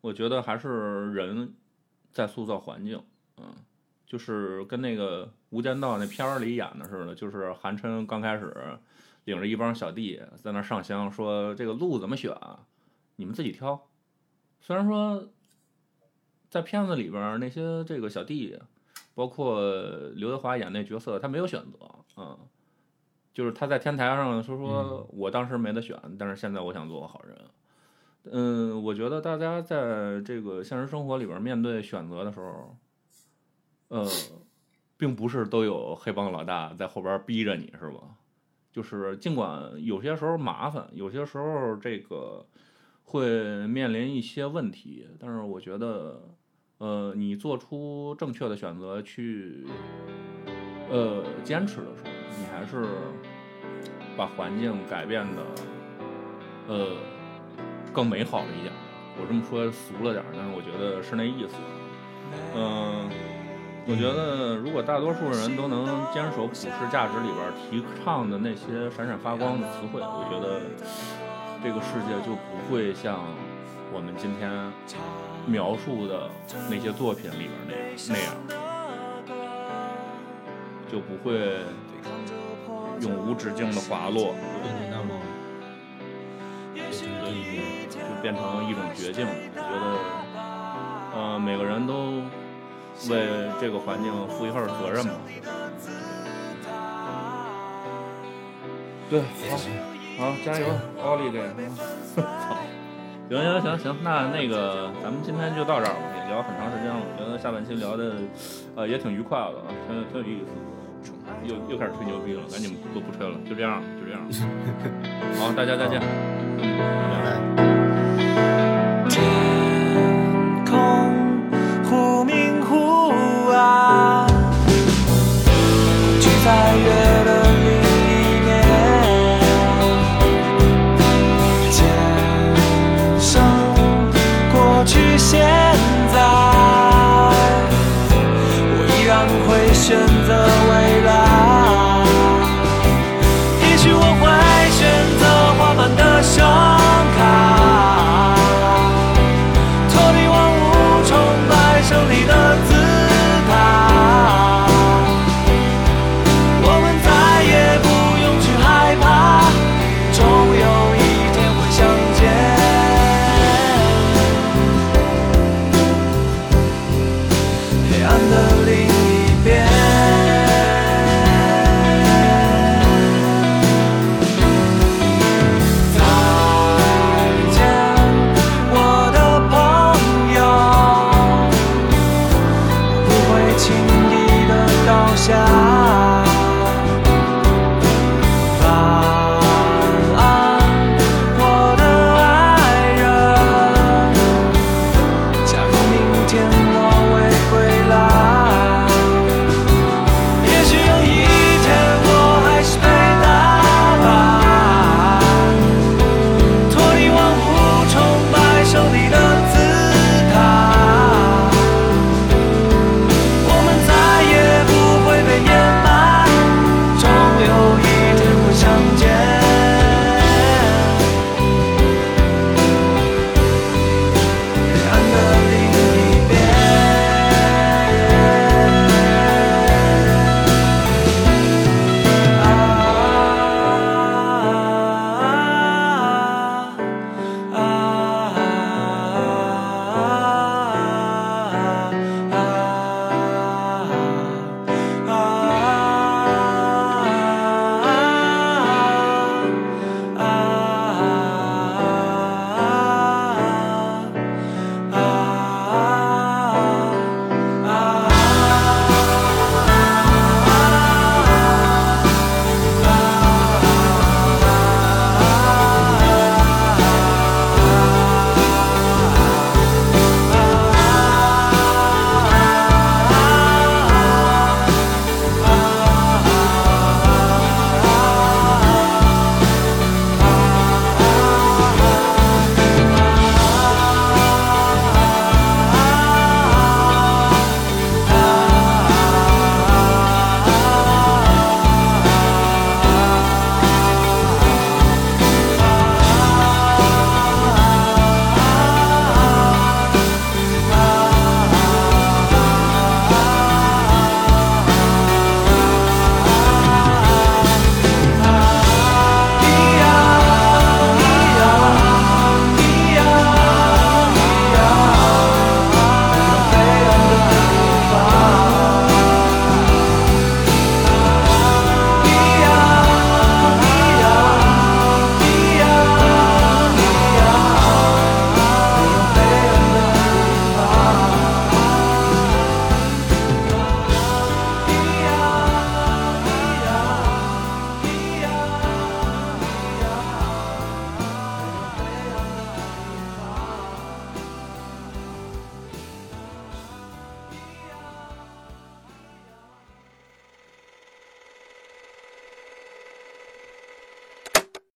[0.00, 1.54] 我觉得还是人
[2.10, 3.00] 在塑造环境。
[3.36, 3.54] 嗯，
[4.08, 8.52] 就是跟那个《无间道》那片儿里演的似的，就是韩琛刚开始
[9.22, 12.36] 领着一帮小弟在那上香，说这个路怎么选，
[13.14, 13.86] 你们自己挑。
[14.60, 15.28] 虽然说
[16.50, 18.58] 在片子里边那些这个小弟，
[19.18, 19.60] 包括
[20.14, 21.78] 刘德华演那角色，他没有选择，
[22.16, 22.38] 嗯，
[23.34, 27.36] 就是他在天台上说说，我当时没得选，但是现在我想做个好人。
[28.30, 32.76] 嗯，我觉得大家在这个现实生活里边面对选择的时候，
[33.88, 34.08] 呃，
[34.96, 38.18] 并不是都有黑帮老大在后边逼着你，是吧？
[38.70, 42.46] 就是尽管有些时候麻烦，有些时候这个
[43.02, 46.22] 会面临一些问题，但是我觉得，
[46.78, 49.66] 呃，你做出正确的选择去，
[50.90, 52.86] 呃，坚持的时候，你还是
[54.16, 55.42] 把环境改变的，
[56.68, 56.86] 呃。
[57.90, 58.72] 更美好了一点，
[59.18, 61.56] 我这么说俗了点，但是我觉得是那意思。
[62.54, 63.08] 嗯，
[63.88, 70.60] 我觉得如果大多数人都能坚守普世价值里边提倡的那些闪闪发光的词汇，我觉得
[71.64, 73.18] 这个世界就不会像
[73.90, 74.46] 我们今天
[75.48, 76.28] 描述的
[76.70, 77.74] 那些作品里边那
[78.08, 78.34] 那样，
[80.90, 81.60] 就不会
[83.00, 84.34] 永无止境的滑落。
[87.90, 89.60] 就变成一种绝境，我觉
[90.34, 92.22] 得，呃，每个人都
[93.08, 93.28] 为
[93.60, 95.14] 这个环境负一份责任吧。
[99.10, 99.56] 对，好，
[100.18, 100.66] 好，加油，
[101.02, 101.40] 奥利给！
[103.28, 108.14] 行行行行，那那个咱们今天就到这儿吧，也聊很长时间了，我觉得下半期聊的，
[108.74, 110.50] 呃，也挺愉快的，挺挺有意思。
[111.44, 114.20] 又又开始吹牛逼了，赶紧不不吹了，就这样，就这样。
[115.38, 116.00] 好，大家再见。
[116.58, 116.62] 嗯，
[117.12, 117.27] 拜拜。